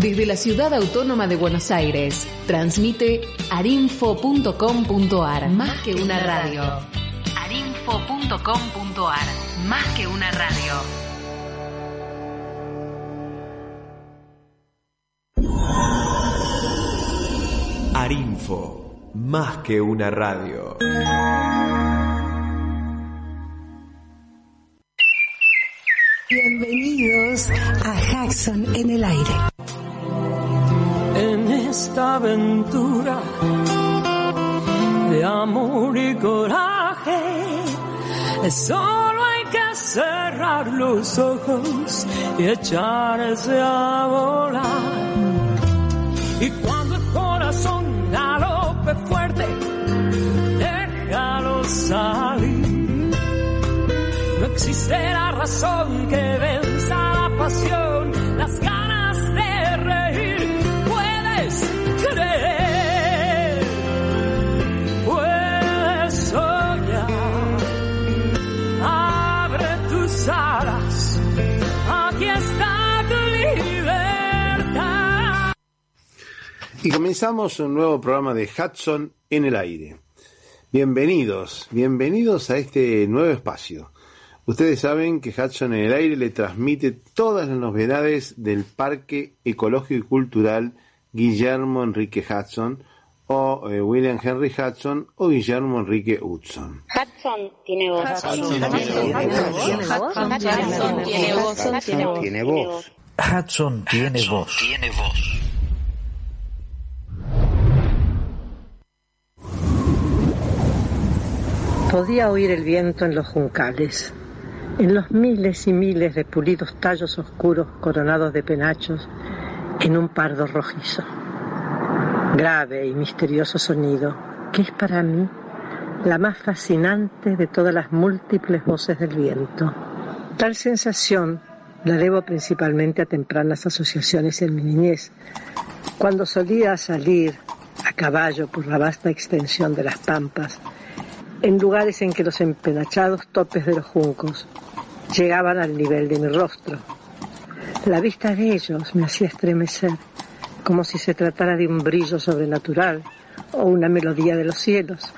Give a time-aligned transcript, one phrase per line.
[0.00, 5.48] Desde la ciudad autónoma de Buenos Aires, transmite arinfo.com.ar.
[5.48, 6.62] Más que una radio.
[7.34, 9.26] arinfo.com.ar.
[9.66, 10.74] Más que una radio.
[17.94, 19.12] Arinfo.
[19.14, 20.76] Más que una radio.
[26.28, 27.48] Bienvenidos
[27.82, 29.32] a Jackson en el aire.
[31.78, 33.18] Esta aventura
[35.10, 37.20] de amor y coraje,
[38.48, 42.06] solo hay que cerrar los ojos
[42.38, 44.64] y echarse a volar.
[46.40, 49.46] Y cuando el corazón galope fuerte,
[50.58, 53.12] déjalo salir.
[54.40, 58.75] No existirá razón que venza la pasión, las ganas
[76.86, 79.96] Y comenzamos un nuevo programa de Hudson en el aire.
[80.70, 83.90] Bienvenidos, bienvenidos a este nuevo espacio.
[84.44, 90.06] Ustedes saben que Hudson en el aire le transmite todas las novedades del Parque Ecológico
[90.06, 90.74] y Cultural
[91.16, 92.84] Guillermo Enrique Hudson
[93.28, 96.82] o eh, William Henry Hudson o Guillermo Enrique Hudson.
[96.94, 98.22] Hudson tiene voz.
[98.22, 98.60] Hudson
[102.20, 102.92] tiene voz.
[103.18, 104.58] Hudson tiene voz.
[104.58, 105.40] Tiene voz.
[111.90, 114.12] Podía oír el viento en los juncales,
[114.78, 119.08] en los miles y miles de pulidos tallos oscuros coronados de penachos
[119.80, 121.02] en un pardo rojizo.
[122.36, 124.16] Grave y misterioso sonido,
[124.52, 125.28] que es para mí
[126.04, 129.72] la más fascinante de todas las múltiples voces del viento.
[130.36, 131.40] Tal sensación
[131.84, 135.12] la debo principalmente a tempranas asociaciones en mi niñez,
[135.98, 137.36] cuando solía salir
[137.86, 140.58] a caballo por la vasta extensión de las pampas,
[141.42, 144.46] en lugares en que los empenachados topes de los juncos
[145.16, 146.78] llegaban al nivel de mi rostro.
[147.86, 149.92] La vista de ellos me hacía estremecer,
[150.64, 153.04] como si se tratara de un brillo sobrenatural
[153.52, 155.12] o una melodía de los cielos.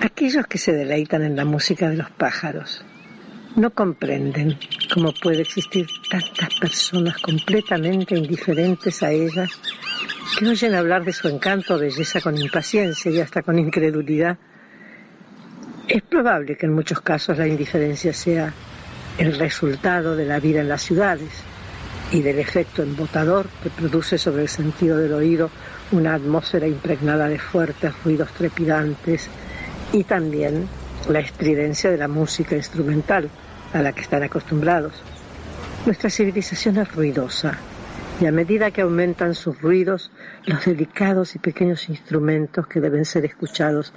[0.00, 2.84] Aquellos que se deleitan en la música de los pájaros
[3.56, 4.56] no comprenden
[4.94, 9.50] cómo puede existir tantas personas completamente indiferentes a ellas
[10.38, 14.38] que oyen hablar de su encanto o belleza con impaciencia y hasta con incredulidad.
[15.88, 18.54] Es probable que en muchos casos la indiferencia sea
[19.20, 21.28] el resultado de la vida en las ciudades
[22.10, 25.50] y del efecto embotador que produce sobre el sentido del oído
[25.92, 29.28] una atmósfera impregnada de fuertes ruidos trepidantes
[29.92, 30.66] y también
[31.10, 33.28] la estridencia de la música instrumental
[33.74, 34.94] a la que están acostumbrados.
[35.84, 37.58] Nuestra civilización es ruidosa
[38.22, 40.10] y a medida que aumentan sus ruidos,
[40.46, 43.92] los delicados y pequeños instrumentos que deben ser escuchados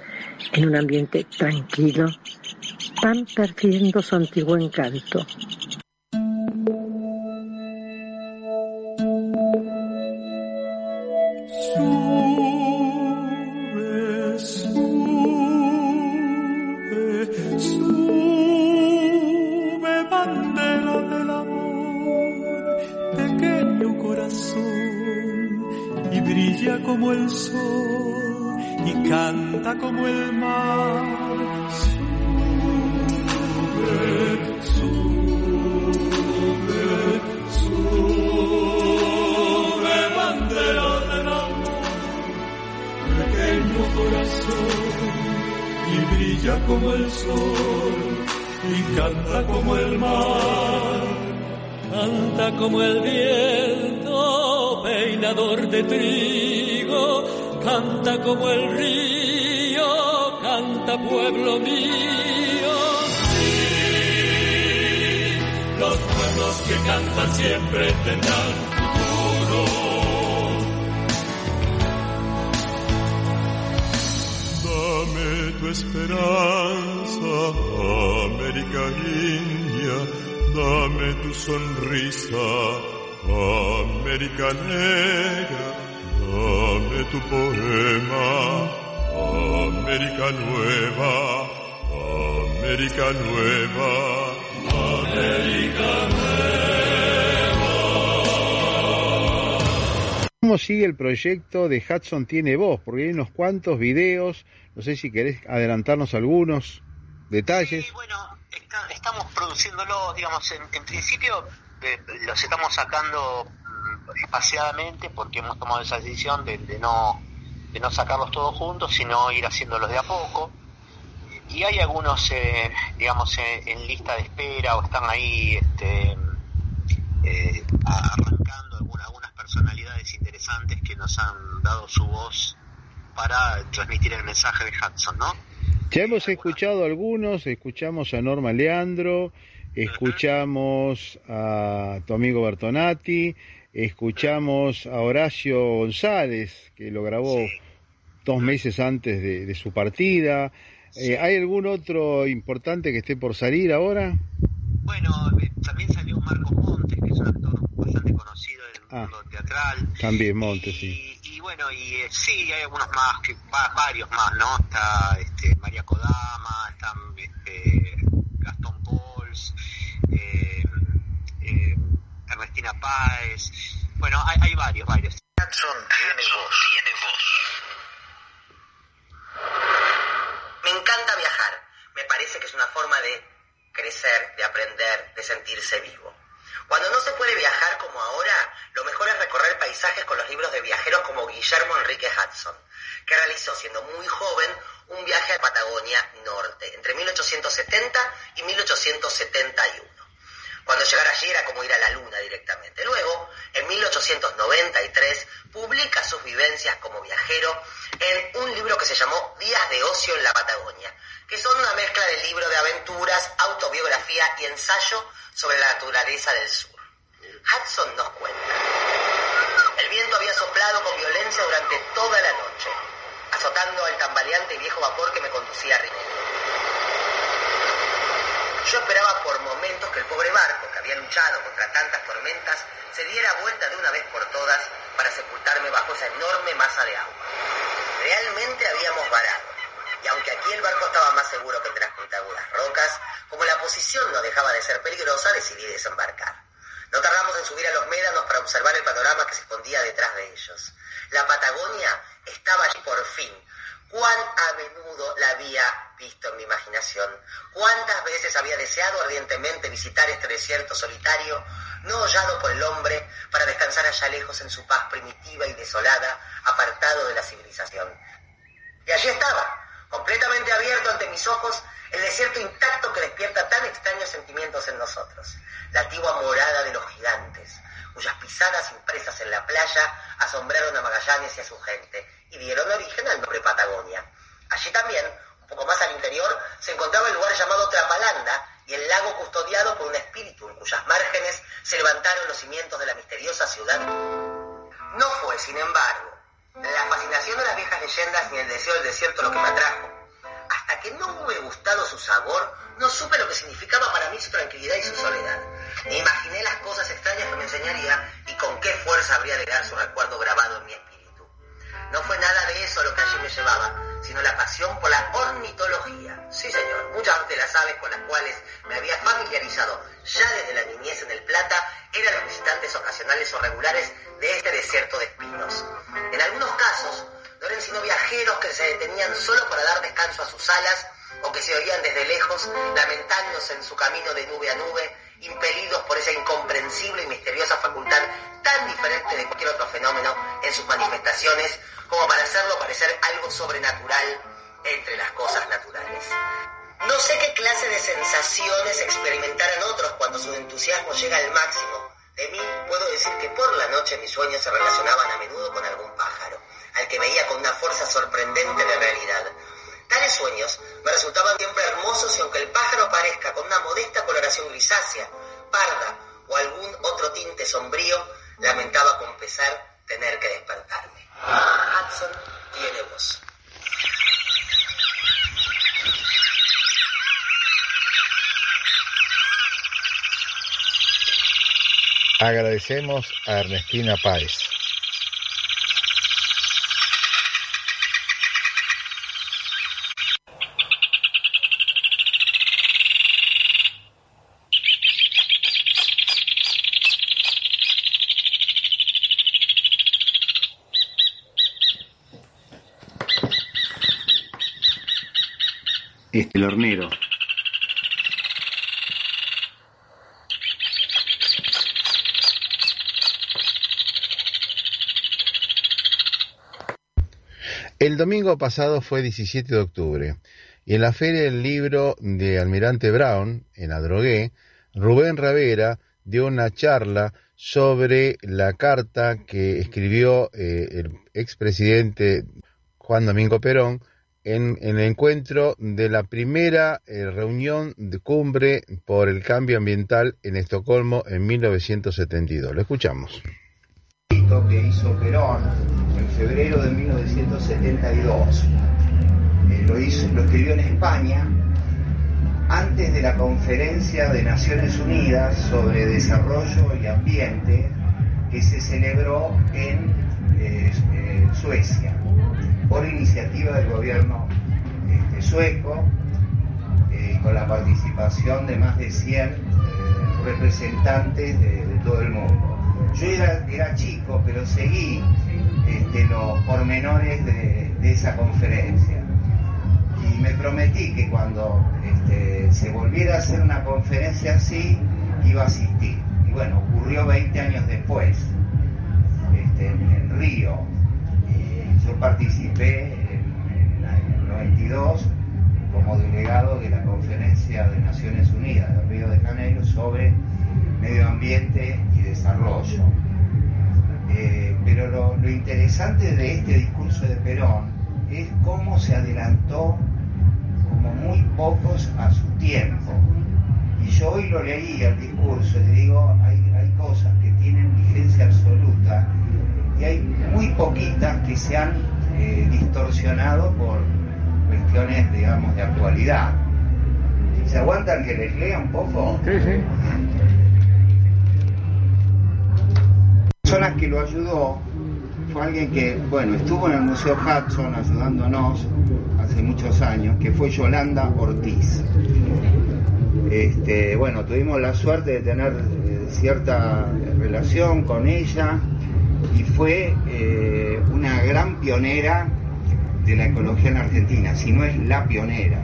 [0.52, 2.08] en un ambiente tranquilo
[3.12, 5.26] perdiendo su antiguo encanto.
[11.74, 12.78] Sube,
[14.38, 15.18] sube,
[17.58, 17.94] sube,
[20.10, 22.64] bandera del amor,
[23.16, 25.66] pequeño corazón,
[26.10, 30.43] y brilla como el sol, y canta como el.
[55.74, 57.24] De trigo,
[57.64, 59.88] canta como el río,
[60.40, 62.74] canta pueblo mío.
[63.30, 63.54] Sí,
[65.80, 69.62] los pueblos que cantan siempre tendrán futuro.
[74.64, 77.32] Dame tu esperanza,
[78.30, 78.82] América
[79.40, 79.96] India,
[80.54, 82.46] dame tu sonrisa,
[83.24, 85.63] América Negra,
[87.14, 88.68] tu poema,
[89.68, 91.46] América Nueva,
[92.58, 93.92] América Nueva,
[95.04, 96.34] América Nueva.
[100.40, 102.80] ¿Cómo sigue el proyecto de Hudson Tiene Voz?
[102.84, 104.44] Porque hay unos cuantos videos,
[104.74, 106.82] no sé si querés adelantarnos algunos
[107.30, 107.84] detalles.
[107.86, 108.16] Sí, bueno,
[108.50, 111.46] está- estamos produciéndolo, digamos, en, en principio
[111.80, 111.96] eh,
[112.26, 113.46] los estamos sacando
[114.22, 117.22] espaciadamente porque hemos tomado esa decisión de, de no
[117.72, 120.52] de no sacarlos todos juntos, sino ir haciéndolos de a poco.
[121.48, 126.16] Y hay algunos, eh, digamos, en, en lista de espera o están ahí este,
[127.22, 132.58] eh, arrancando alguna- algunas personalidades interesantes que nos han dado su voz
[133.14, 133.36] para
[133.70, 135.32] transmitir el mensaje de Hudson, ¿no?
[135.90, 139.32] Ya hemos escuchado algunos, escuchamos a Norma Leandro,
[139.74, 143.36] escuchamos a tu amigo Bertonati,
[143.74, 147.38] escuchamos a Horacio González, que lo grabó
[148.24, 150.52] dos meses antes de, de su partida.
[150.96, 154.16] Eh, ¿Hay algún otro importante que esté por salir ahora?
[154.84, 155.10] Bueno,
[155.42, 159.00] eh, también salió Marcos Montes, que es un actor bastante conocido del Ah.
[159.10, 159.88] mundo teatral.
[160.00, 161.18] También Montes, sí.
[161.24, 164.56] Y, bueno, y eh, sí, hay algunos más, que va- varios más, ¿no?
[164.64, 167.96] Está este, María Kodama, está este,
[168.38, 169.52] Gastón Pols,
[172.34, 173.50] Ernestina Páez.
[173.96, 175.14] Bueno, hay, hay varios, varios.
[175.14, 176.54] Hudson tiene voz.
[176.70, 177.24] Tiene voz.
[180.64, 181.62] Me encanta viajar.
[181.94, 183.24] Me parece que es una forma de
[183.72, 186.14] crecer, de aprender, de sentirse vivo.
[186.68, 190.50] Cuando no se puede viajar como ahora, lo mejor es recorrer paisajes con los libros
[190.52, 192.56] de viajeros como Guillermo Enrique Hudson,
[193.06, 194.50] que realizó siendo muy joven
[194.88, 200.03] un viaje a Patagonia Norte entre 1870 y 1871.
[200.64, 202.84] Cuando llegar allí era como ir a la luna directamente.
[202.84, 207.62] Luego, en 1893, publica sus vivencias como viajero
[208.00, 210.94] en un libro que se llamó Días de Ocio en la Patagonia,
[211.28, 216.48] que son una mezcla de libro de aventuras, autobiografía y ensayo sobre la naturaleza del
[216.48, 216.70] sur.
[217.20, 218.54] Hudson nos cuenta.
[219.78, 222.70] El viento había soplado con violencia durante toda la noche,
[223.32, 226.23] azotando el tambaleante y viejo vapor que me conducía a.
[228.70, 232.58] Yo esperaba por momentos que el pobre barco, que había luchado contra tantas tormentas,
[232.92, 234.60] se diera vuelta de una vez por todas
[234.96, 237.14] para sepultarme bajo esa enorme masa de agua.
[238.02, 239.42] Realmente habíamos varado.
[240.02, 243.58] Y aunque aquí el barco estaba más seguro que entre las puntiagudas rocas, como la
[243.60, 246.34] posición no dejaba de ser peligrosa, decidí desembarcar.
[246.90, 250.14] No tardamos en subir a los médanos para observar el panorama que se escondía detrás
[250.14, 250.72] de ellos.
[251.10, 253.32] La Patagonia estaba allí por fin.
[253.90, 255.62] Cuán a menudo la había
[255.98, 257.08] visto en mi imaginación.
[257.52, 261.44] Cuántas veces había deseado ardientemente visitar este desierto solitario,
[261.84, 266.20] no hollado por el hombre, para descansar allá lejos en su paz primitiva y desolada,
[266.44, 267.88] apartado de la civilización.
[268.86, 274.08] Y allí estaba, completamente abierto ante mis ojos, el desierto intacto que despierta tan extraños
[274.08, 275.36] sentimientos en nosotros.
[275.70, 277.52] La antigua morada de los gigantes,
[277.94, 282.70] cuyas pisadas impresas en la playa asombraron a Magallanes y a su gente y dieron
[282.70, 284.04] origen al nombre Patagonia.
[284.50, 285.06] Allí también,
[285.40, 289.78] un poco más al interior, se encontraba el lugar llamado Trapalanda y el lago custodiado
[289.78, 293.78] por un espíritu en cuyas márgenes se levantaron los cimientos de la misteriosa ciudad.
[293.78, 296.18] No fue, sin embargo,
[296.54, 299.90] la fascinación de las viejas leyendas ni el deseo del desierto lo que me atrajo.
[300.50, 304.30] Hasta que no hube gustado su sabor, no supe lo que significaba para mí su
[304.30, 305.40] tranquilidad y su soledad.
[305.90, 309.76] Imaginé las cosas extrañas que me enseñaría y con qué fuerza habría de dar su
[309.76, 311.28] recuerdo grabado en mi espíritu.
[311.92, 315.10] No fue nada de eso lo que allí me llevaba, sino la pasión por la
[315.12, 316.26] ornitología.
[316.30, 318.34] Sí, señor, muchas de las aves con las cuales
[318.66, 323.38] me había familiarizado ya desde la niñez en el Plata eran los visitantes ocasionales o
[323.40, 325.64] regulares de este desierto de espinos.
[326.12, 327.06] En algunos casos,
[327.40, 330.86] no eran sino viajeros que se detenían solo para dar descanso a sus alas
[331.22, 335.82] o que se oían desde lejos lamentándose en su camino de nube a nube, impelidos
[335.82, 338.02] por esa incomprensible y misteriosa facultad
[338.42, 344.20] tan diferente de cualquier otro fenómeno en sus manifestaciones como para hacerlo parecer algo sobrenatural
[344.64, 346.04] entre las cosas naturales.
[346.86, 351.94] No sé qué clase de sensaciones experimentaran otros cuando su entusiasmo llega al máximo.
[352.14, 355.64] De mí puedo decir que por la noche mis sueños se relacionaban a menudo con
[355.64, 356.40] algún pájaro,
[356.74, 359.32] al que veía con una fuerza sorprendente de realidad.
[359.94, 364.48] Tales sueños me resultaban siempre hermosos y aunque el pájaro parezca con una modesta coloración
[364.48, 365.08] grisácea,
[365.52, 365.96] parda
[366.26, 368.04] o algún otro tinte sombrío,
[368.40, 371.08] lamentaba con pesar tener que despertarme.
[371.22, 372.10] Hudson
[372.54, 373.20] tiene voz.
[382.18, 384.53] Agradecemos a Ernestina Páez.
[406.20, 406.90] Este, el hornero.
[417.80, 420.16] El domingo pasado fue 17 de octubre
[420.64, 424.32] y en la Feria del Libro de Almirante Brown, en Adrogué,
[424.72, 432.24] Rubén Ravera dio una charla sobre la carta que escribió eh, el expresidente
[432.78, 433.82] Juan Domingo Perón
[434.24, 440.36] en, el encuentro de la primera eh, reunión de cumbre por el cambio ambiental en
[440.36, 442.54] Estocolmo en 1972.
[442.54, 443.22] Lo escuchamos.
[444.08, 445.42] que hizo Perón
[445.96, 448.44] en febrero de 1972.
[449.50, 451.28] Eh, lo, hizo, lo escribió en España
[452.48, 457.70] antes de la conferencia de Naciones Unidas sobre Desarrollo y Ambiente
[458.30, 460.03] que se celebró en
[461.34, 461.94] Suecia
[462.68, 464.26] por iniciativa del gobierno
[464.90, 465.84] este, sueco
[466.90, 469.34] eh, con la participación de más de 100 eh,
[470.24, 472.58] representantes de, todo el mundo.
[472.94, 475.02] Yo era, chico, pero seguí
[475.68, 479.02] este, los pormenores de, esa conferencia
[480.02, 484.78] y me prometí que cuando este, se volviera a hacer una conferencia así,
[485.26, 485.98] iba a asistir.
[486.26, 488.16] Y bueno, ocurrió 20 años después,
[490.24, 490.58] Río.
[491.28, 495.06] Y yo participé en, el 92
[495.72, 500.14] como delegado de la conferencia de Naciones Unidas de Río de Janeiro sobre
[500.80, 502.84] medio ambiente y desarrollo.
[504.10, 507.66] Eh, pero lo, interesante de este discurso de Perón
[508.10, 509.76] es cómo se adelantó
[510.70, 512.92] como muy pocos a su tiempo.
[513.84, 519.06] Y yo hoy lo leí el discurso y digo, hay cosas que tienen vigencia absoluta
[519.78, 520.00] y hay
[520.32, 521.72] muy poquitas que se han
[522.18, 523.78] eh, distorsionado por
[524.48, 526.32] cuestiones, digamos, de actualidad.
[527.46, 529.20] ¿Se aguantan que les lea un poco?
[529.24, 529.60] Sí, sí.
[533.42, 534.58] Personas que lo ayudó
[535.32, 538.66] fue alguien que, bueno, estuvo en el Museo Hudson ayudándonos
[539.20, 541.82] hace muchos años, que fue Yolanda Ortiz.
[543.30, 545.52] Este, bueno, tuvimos la suerte de tener
[545.86, 546.86] eh, cierta
[547.18, 548.60] relación con ella
[549.36, 552.28] y fue eh, una gran pionera
[553.04, 555.58] de la ecología en Argentina, si no es la pionera.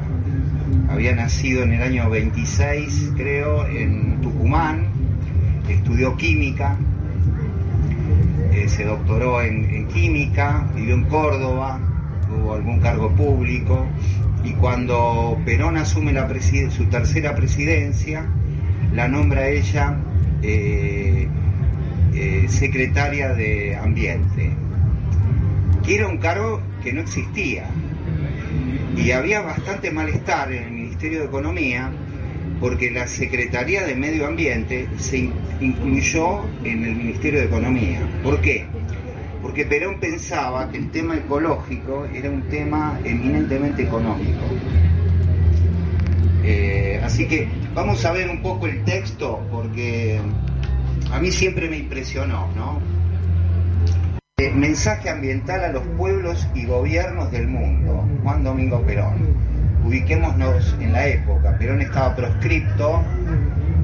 [0.88, 4.86] Había nacido en el año 26, creo, en Tucumán,
[5.68, 6.76] estudió química,
[8.52, 11.80] eh, se doctoró en, química, vivió en Córdoba,
[12.28, 13.86] tuvo algún cargo público
[14.44, 16.14] y cuando Perón asume
[16.70, 18.26] su tercera presidencia,
[18.92, 19.96] la nombra ella
[20.42, 21.28] eh,
[22.14, 24.50] eh, secretaria de Ambiente,
[25.84, 27.68] que era un cargo que no existía
[28.96, 31.90] y había bastante malestar en el Ministerio de Economía
[32.60, 38.00] porque la Secretaría de Medio Ambiente se incluyó en el Ministerio de Economía.
[38.22, 38.66] ¿Por qué?
[39.40, 44.44] Porque Perón pensaba que el tema ecológico era un tema eminentemente económico.
[46.44, 50.20] Eh, así que vamos a ver un poco el texto porque
[51.12, 52.80] a mí siempre me impresionó, ¿no?
[54.38, 59.50] Eh, mensaje ambiental a los pueblos y gobiernos del mundo, Juan Domingo Perón
[59.84, 61.56] ubiquémonos en la época.
[61.58, 63.02] Perón estaba proscripto,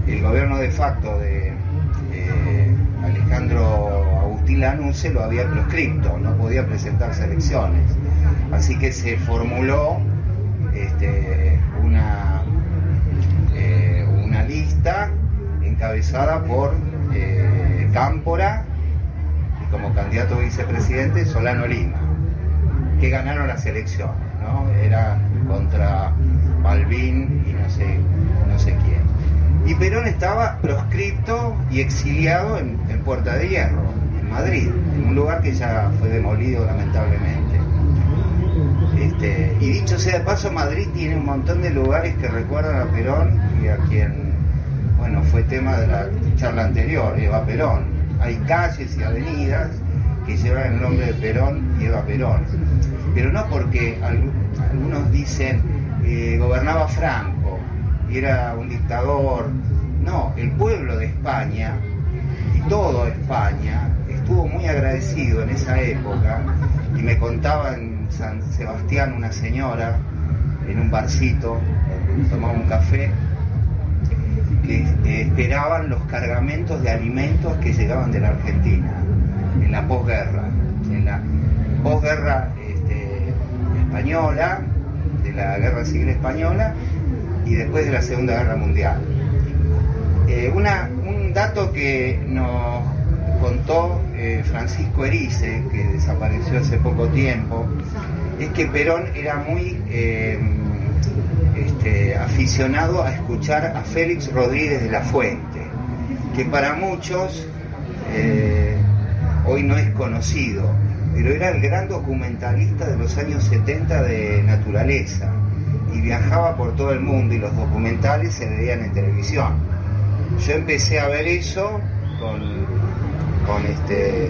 [0.06, 1.52] el gobierno de facto de
[3.02, 7.96] Alejandro Agustín Lanusse lo había proscripto, no podía presentarse elecciones.
[8.52, 9.98] Así que se formuló
[10.74, 12.42] este, una,
[13.54, 15.10] eh, una lista
[15.62, 16.74] encabezada por
[17.16, 18.64] eh, Cámpora
[19.62, 21.98] y como candidato a vicepresidente Solano Lima,
[23.00, 24.16] que ganaron las elecciones.
[24.42, 24.68] ¿no?
[24.82, 25.18] Era
[25.48, 26.12] contra
[26.62, 27.98] Balbín y no sé,
[28.48, 29.02] no sé quién.
[29.66, 33.82] Y Perón estaba proscripto y exiliado en, Puerta de Hierro,
[34.20, 37.60] en Madrid, en un lugar que ya fue demolido lamentablemente.
[39.00, 42.90] Este, y dicho sea de paso, Madrid tiene un montón de lugares que recuerdan a
[42.90, 44.25] Perón y a quien,
[45.06, 47.84] bueno, fue tema de la charla anterior, Eva Perón.
[48.20, 49.70] Hay calles y avenidas
[50.26, 52.42] que llevan el nombre de Perón y Eva Perón.
[53.14, 55.62] Pero no porque algunos dicen
[56.04, 57.60] eh, gobernaba Franco
[58.10, 59.48] y era un dictador.
[60.02, 61.76] No, el pueblo de España
[62.56, 66.40] y toda España estuvo muy agradecido en esa época
[66.98, 69.98] y me contaba en San Sebastián una señora
[70.66, 71.60] en un barcito,
[72.28, 73.12] tomaba un café,
[74.66, 78.92] que esperaban los cargamentos de alimentos que llegaban de la Argentina
[79.62, 80.44] en la posguerra.
[80.90, 81.20] En la
[81.82, 83.32] posguerra este,
[83.80, 84.60] española,
[85.22, 86.74] de la Guerra Civil Española
[87.44, 89.00] y después de la Segunda Guerra Mundial.
[90.28, 92.82] Eh, un dato que nos
[93.40, 97.66] contó eh, Francisco Erice, que desapareció hace poco tiempo,
[98.40, 100.38] es que Perón era muy eh,
[101.56, 105.60] este, aficionado a escuchar a Félix Rodríguez de la Fuente,
[106.34, 107.46] que para muchos
[109.46, 110.70] hoy no es conocido,
[111.14, 115.32] pero era el gran documentalista de los años 70 de naturaleza
[115.92, 119.54] y viajaba por todo el mundo y los documentales se veían en televisión.
[120.46, 121.80] Yo empecé a ver eso
[122.20, 124.28] con, este,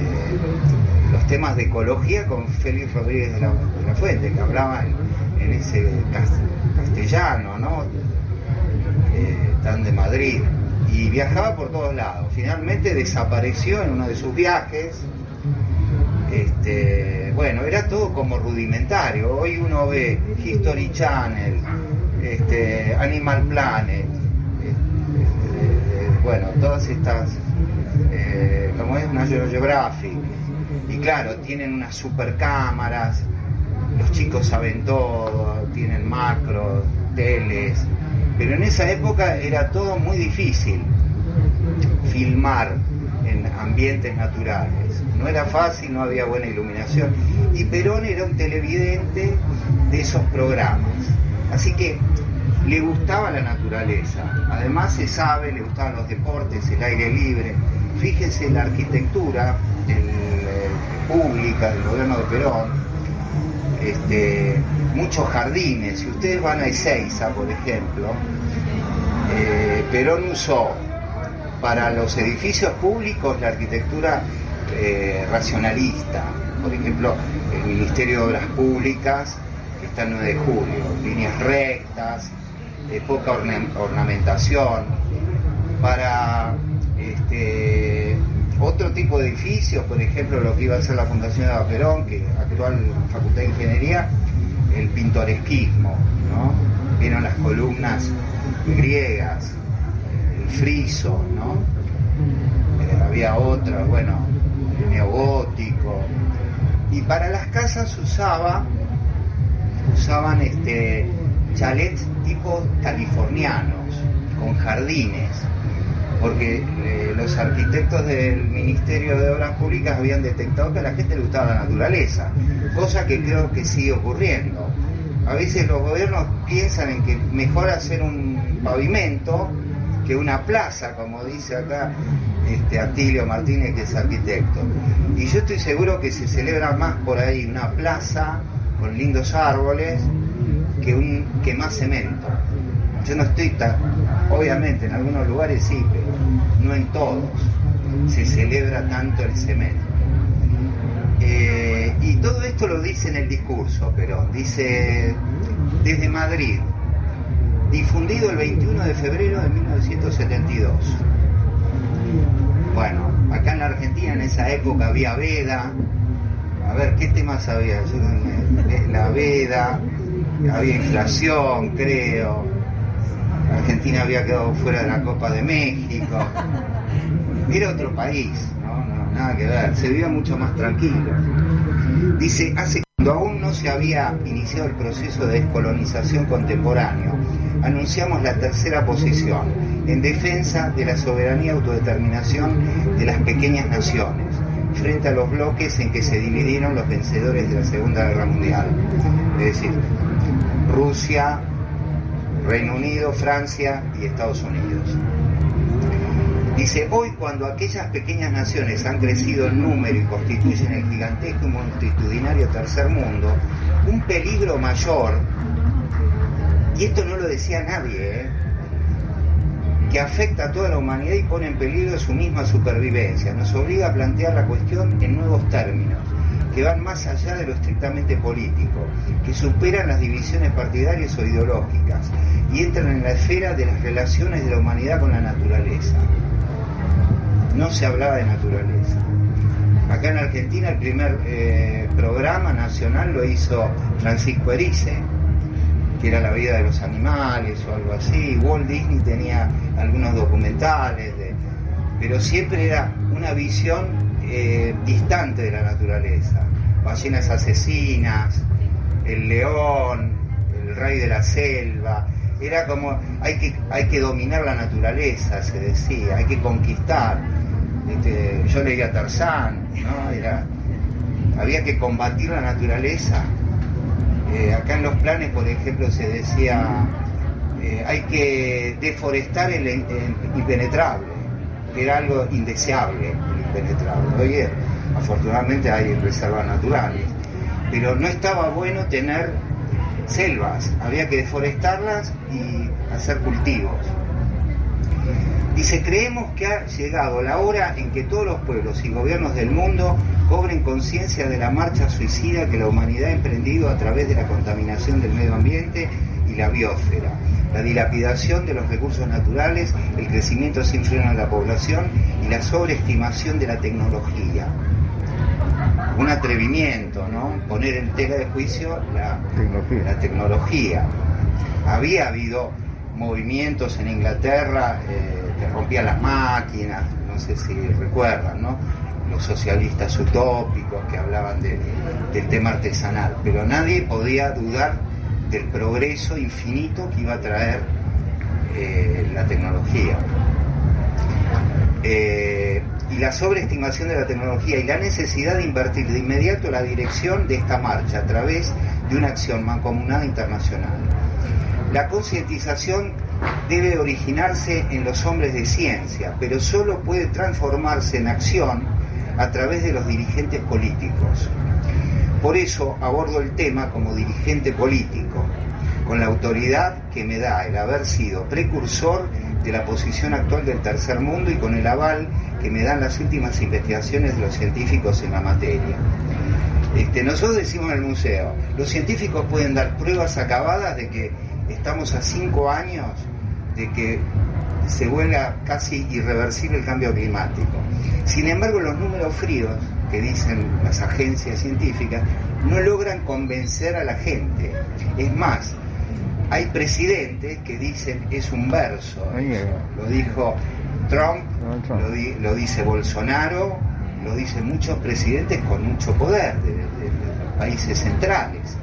[1.11, 3.53] los temas de ecología con Félix Rodríguez de la,
[3.97, 4.95] Fuente, que hablaba en,
[5.53, 5.87] ese
[6.77, 7.85] castellano, ¿no?
[9.15, 10.41] Eh, tan de Madrid
[10.93, 12.27] y viajaba por todos lados.
[12.35, 15.01] Finalmente desapareció en uno de sus viajes.
[16.33, 19.37] Este, bueno, era todo como rudimentario.
[19.37, 21.61] Hoy uno ve History Channel,
[22.23, 24.07] este, Animal Planet,
[24.63, 27.31] este, bueno, todas estas,
[28.11, 30.19] eh, como es National Geographic.
[30.89, 33.23] Y claro, tienen unas super cámaras,
[33.99, 36.85] los chicos saben todo, tienen macros,
[37.15, 37.87] teles,
[38.39, 40.83] pero en esa época era todo muy difícil
[42.13, 42.77] filmar
[43.25, 45.03] en ambientes naturales.
[45.19, 47.15] No era fácil, no había buena iluminación.
[47.55, 49.35] Y Perón era un televidente
[49.91, 50.91] de esos programas.
[51.53, 51.99] Así que
[52.67, 54.23] le gustaba la naturaleza.
[54.51, 57.55] Además se sabe, le gustaban los deportes, el aire libre.
[57.99, 59.57] Fíjense la arquitectura
[59.89, 60.69] eh,
[61.09, 62.87] pública del gobierno de Perón.
[63.87, 64.57] Este,
[64.95, 66.01] muchos jardines.
[66.01, 68.09] Si ustedes van a Ezeiza, por ejemplo,
[69.33, 70.73] eh, Perón usó
[71.61, 74.23] para los edificios públicos la arquitectura
[74.73, 76.25] eh, racionalista.
[76.63, 77.15] Por ejemplo,
[77.55, 79.37] el Ministerio de Obras Públicas,
[79.81, 82.31] que está en 9 de julio, líneas rectas,
[83.07, 84.85] poca ornamentación.
[85.81, 86.55] Para
[86.99, 87.96] este,
[88.61, 92.07] otro tipo de edificios, por ejemplo, lo que iba a ser la Fundación de Perón,
[92.07, 92.79] que actual
[93.13, 94.09] Facultad de Ingeniería,
[94.75, 95.97] el pintoresquismo,
[96.31, 96.53] ¿no?
[96.99, 98.11] Vieron las columnas
[98.67, 99.53] griegas,
[100.43, 101.55] el friso, ¿no?
[102.83, 104.19] Eh, había otra, bueno,
[104.83, 106.03] el neogótico.
[106.91, 108.65] Y para las casas usaba,
[109.95, 111.07] usaban este
[111.55, 114.03] chalets tipo californianos,
[114.39, 115.31] con jardines,
[116.27, 121.15] porque eh, los arquitectos del Ministerio de Obras Públicas habían detectado que a la gente
[121.15, 122.33] le gustaba la naturaleza,
[122.75, 124.69] cosa que creo que sigue ocurriendo.
[125.25, 129.49] A veces los gobiernos piensan en que mejor hacer un pavimento
[130.05, 131.93] que una plaza, como dice acá
[132.49, 134.61] este Atilio Martínez, que es arquitecto.
[135.17, 138.41] Y yo estoy seguro que se celebra más por ahí una plaza
[138.81, 140.01] con lindos árboles
[140.83, 142.27] que, un, que más cemento.
[143.07, 143.77] Yo no estoy tan,
[144.31, 146.06] obviamente en algunos lugares sí, pero
[146.61, 147.25] no en todos
[148.09, 149.85] se celebra tanto el cemento.
[151.21, 155.15] Eh, y todo esto lo dice en el discurso, pero dice
[155.83, 156.61] desde Madrid,
[157.71, 160.73] difundido el 21 de febrero de 1972.
[162.75, 165.73] Bueno, acá en la Argentina en esa época había veda.
[166.69, 167.81] A ver, ¿qué temas había?
[168.91, 169.81] la veda,
[170.53, 172.56] había inflación, creo.
[173.53, 176.19] Argentina había quedado fuera de la Copa de México.
[177.51, 178.31] Era otro país,
[178.63, 179.15] ¿no?
[179.15, 179.77] nada que ver.
[179.77, 181.13] Se vivía mucho más tranquilo.
[182.19, 187.13] Dice, hace cuando aún no se había iniciado el proceso de descolonización contemporáneo,
[187.63, 189.53] anunciamos la tercera posición
[189.87, 194.35] en defensa de la soberanía y autodeterminación de las pequeñas naciones
[194.75, 198.67] frente a los bloques en que se dividieron los vencedores de la Segunda Guerra Mundial,
[199.39, 199.71] es decir,
[200.75, 201.41] Rusia,
[202.47, 204.97] Reino Unido, Francia y Estados Unidos.
[206.57, 211.51] Dice, hoy cuando aquellas pequeñas naciones han crecido en número y constituyen el gigantesco y
[211.51, 213.35] multitudinario tercer mundo,
[213.87, 215.21] un peligro mayor
[216.79, 218.27] y esto no lo decía nadie, ¿eh?
[219.91, 223.33] que afecta a toda la humanidad y pone en peligro su misma supervivencia.
[223.33, 225.99] Nos obliga a plantear la cuestión en nuevos términos,
[226.57, 228.87] que van más allá de lo estrictamente político,
[229.27, 232.11] que superan las divisiones partidarias o ideológicas
[232.51, 235.95] y entran en la esfera de las relaciones de la humanidad con la naturaleza.
[237.55, 238.97] No se hablaba de naturaleza.
[239.91, 244.97] Acá en Argentina el primer eh, programa nacional lo hizo Francisco Erice,
[246.01, 248.39] que era la vida de los animales o algo así.
[248.43, 251.13] Walt Disney tenía algunos documentales,
[252.01, 256.47] pero siempre era una visión eh, distante de la naturaleza.
[256.85, 258.43] Ballenas asesinas,
[259.05, 260.13] el león,
[260.63, 262.07] el rey de la selva,
[262.41, 267.19] era como hay que, hay que dominar la naturaleza, se decía, hay que conquistar.
[267.91, 270.11] Este, yo leía Tarzán, ¿no?
[270.11, 270.45] Era,
[271.39, 273.25] había que combatir la naturaleza.
[274.35, 276.87] Eh, acá en los planes, por ejemplo, se decía,
[277.63, 279.85] eh, hay que deforestar el,
[280.37, 281.07] impenetrable,
[281.77, 283.13] era algo indeseable,
[283.47, 284.23] impenetrable.
[284.23, 284.49] Oye,
[284.97, 287.05] afortunadamente hay reservas naturales,
[287.71, 289.33] pero no estaba bueno tener
[290.07, 293.75] selvas, había que deforestarlas y hacer cultivos.
[295.57, 299.51] Dice, creemos que ha llegado la hora en que todos los pueblos y gobiernos del
[299.51, 299.97] mundo
[300.29, 304.29] cobren conciencia de la marcha suicida que la humanidad ha emprendido a través de la
[304.29, 305.89] contaminación del medio ambiente
[306.29, 307.11] y la biosfera,
[307.53, 311.87] la dilapidación de los recursos naturales, el crecimiento sin freno de la población
[312.25, 314.49] y la sobreestimación de la tecnología
[315.99, 317.33] un atrevimiento, ¿no?
[317.49, 319.83] Poner en tela de juicio la tecnología.
[319.85, 320.87] la tecnología.
[321.67, 322.51] Había habido
[322.97, 328.59] movimientos en Inglaterra eh, que rompían las máquinas, no sé si recuerdan, ¿no?
[329.11, 334.75] Los socialistas utópicos que hablaban del tema artesanal, pero nadie podía dudar
[335.31, 337.61] del progreso infinito que iba a traer
[338.55, 339.99] eh, la tecnología.
[341.83, 346.63] Eh, y la sobreestimación de la tecnología y la necesidad de invertir de inmediato la
[346.63, 348.53] dirección de esta marcha a través
[348.89, 350.79] de una acción mancomunada internacional.
[351.73, 352.93] La concientización
[353.49, 358.65] debe originarse en los hombres de ciencia, pero solo puede transformarse en acción
[359.19, 361.29] a través de los dirigentes políticos.
[362.23, 365.25] Por eso abordo el tema como dirigente político,
[365.87, 369.09] con la autoridad que me da el haber sido precursor
[369.45, 372.09] de la posición actual del tercer mundo y con el aval
[372.43, 375.77] que me dan las últimas investigaciones de los científicos en la materia.
[376.77, 381.13] Este, nosotros decimos en el museo, los científicos pueden dar pruebas acabadas de que
[381.49, 382.91] estamos a cinco años
[383.55, 384.01] de que
[384.67, 387.47] se vuelva casi irreversible el cambio climático.
[388.05, 389.55] Sin embargo, los números fríos
[389.97, 392.03] que dicen las agencias científicas
[392.45, 394.53] no logran convencer a la gente.
[394.99, 395.55] Es más,
[396.29, 399.11] hay presidentes que dicen es un verso.
[399.79, 400.35] Lo dijo
[400.91, 401.23] Trump,
[402.21, 403.57] lo, dice Bolsonaro,
[404.05, 408.59] lo dicen muchos presidentes con mucho poder de, los países centrales.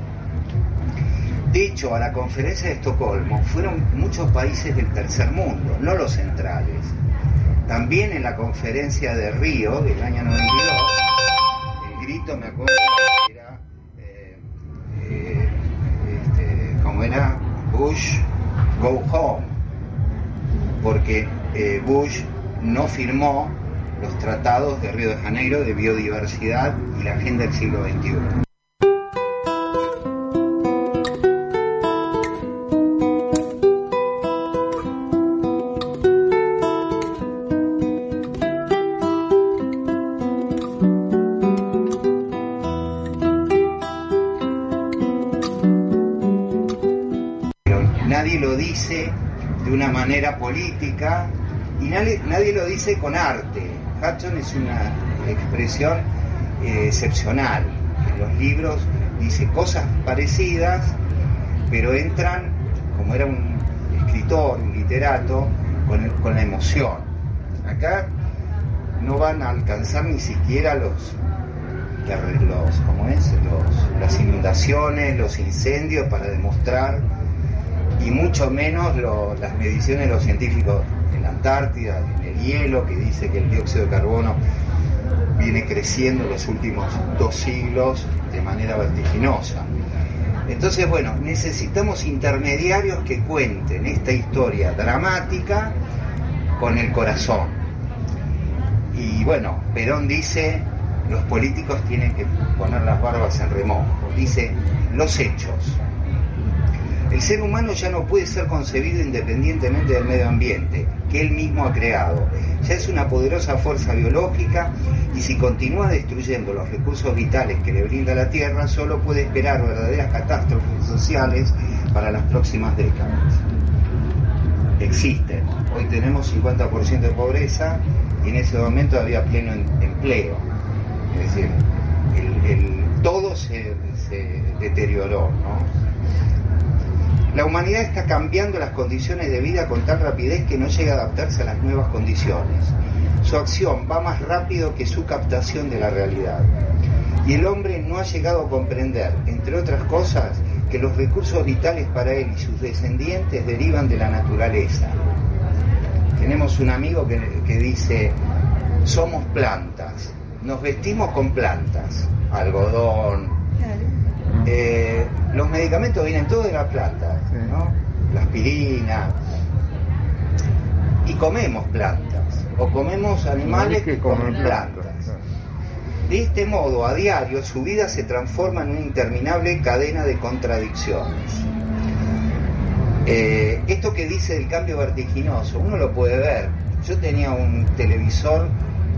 [1.51, 6.11] De hecho, a la conferencia de Estocolmo fueron muchos países del tercer mundo, no los
[6.11, 6.85] centrales.
[7.67, 11.12] También en la conferencia de Río del año 92,
[12.25, 12.73] me acuerdo,
[13.29, 13.59] era,
[13.97, 14.37] eh,
[15.01, 15.49] eh,
[16.21, 17.37] este, ¿cómo era?
[17.73, 18.17] Bush,
[18.81, 19.45] go home,
[20.81, 22.21] porque eh, Bush
[22.61, 23.49] no firmó
[24.01, 28.43] los tratados de Río de Janeiro de biodiversidad y la agenda del siglo XXI.
[50.03, 51.27] Manera política
[51.79, 53.61] y nadie, lo dice con arte.
[54.01, 54.91] Hudson es una
[55.29, 55.99] expresión
[56.61, 57.63] eh, excepcional.
[58.09, 58.81] En los libros
[59.21, 60.93] dice cosas parecidas,
[61.71, 62.51] pero entran,
[62.97, 63.55] como era un
[64.05, 65.47] escritor, un literato,
[65.87, 66.97] con, con la emoción.
[67.65, 68.07] Acá
[69.01, 71.15] no van a alcanzar ni siquiera los,
[72.41, 73.31] los, ¿cómo es?
[73.45, 76.99] Los, las inundaciones, los incendios para demostrar
[78.05, 78.95] y mucho menos
[79.39, 80.83] las mediciones de los científicos
[81.15, 84.35] en la Antártida, en el hielo, que dice que el dióxido de carbono
[85.37, 86.85] viene creciendo en los últimos
[87.17, 89.63] dos siglos de manera vertiginosa.
[90.47, 95.71] Entonces, bueno, necesitamos intermediarios que cuenten esta historia dramática
[96.59, 97.47] con el corazón.
[98.95, 100.61] Y bueno, Perón dice,
[101.09, 102.25] los políticos tienen que
[102.57, 103.85] poner las barbas en remojo.
[104.15, 104.51] Dice,
[104.93, 105.77] los hechos,
[107.11, 111.65] el ser humano ya no puede ser concebido independientemente del medio ambiente que él mismo
[111.65, 112.27] ha creado.
[112.63, 114.71] Ya es una poderosa fuerza biológica
[115.15, 119.61] y si continúa destruyendo los recursos vitales que le brinda la Tierra, solo puede esperar
[119.61, 121.53] verdaderas catástrofes sociales
[121.93, 123.33] para las próximas décadas.
[124.79, 125.43] Existen.
[125.75, 127.79] Hoy tenemos 50% de pobreza
[128.25, 130.35] y en ese momento había pleno empleo.
[131.19, 131.49] Es decir,
[133.03, 133.73] todo se,
[134.09, 135.29] se deterioró.
[135.29, 135.93] ¿no?
[137.35, 140.95] La humanidad está cambiando las condiciones de vida con tal rapidez que no llega a
[140.97, 142.63] adaptarse a las nuevas condiciones.
[143.23, 146.41] Su acción va más rápido que su captación de la realidad.
[147.25, 151.87] Y el hombre no ha llegado a comprender, entre otras cosas, que los recursos vitales
[151.87, 154.87] para él y sus descendientes derivan de la naturaleza.
[156.19, 158.11] Tenemos un amigo que, dice,
[158.83, 163.29] somos plantas, nos vestimos con plantas, algodón,
[164.45, 167.71] eh, los medicamentos vienen todos de la planta, ¿no?
[168.13, 169.09] la aspirina,
[171.05, 174.83] y comemos plantas, o comemos animales que comen plantas.
[176.09, 181.43] De este modo, a diario, su vida se transforma en una interminable cadena de contradicciones.
[183.05, 186.49] Eh, esto que dice del cambio vertiginoso, uno lo puede ver.
[186.85, 188.47] Yo tenía un televisor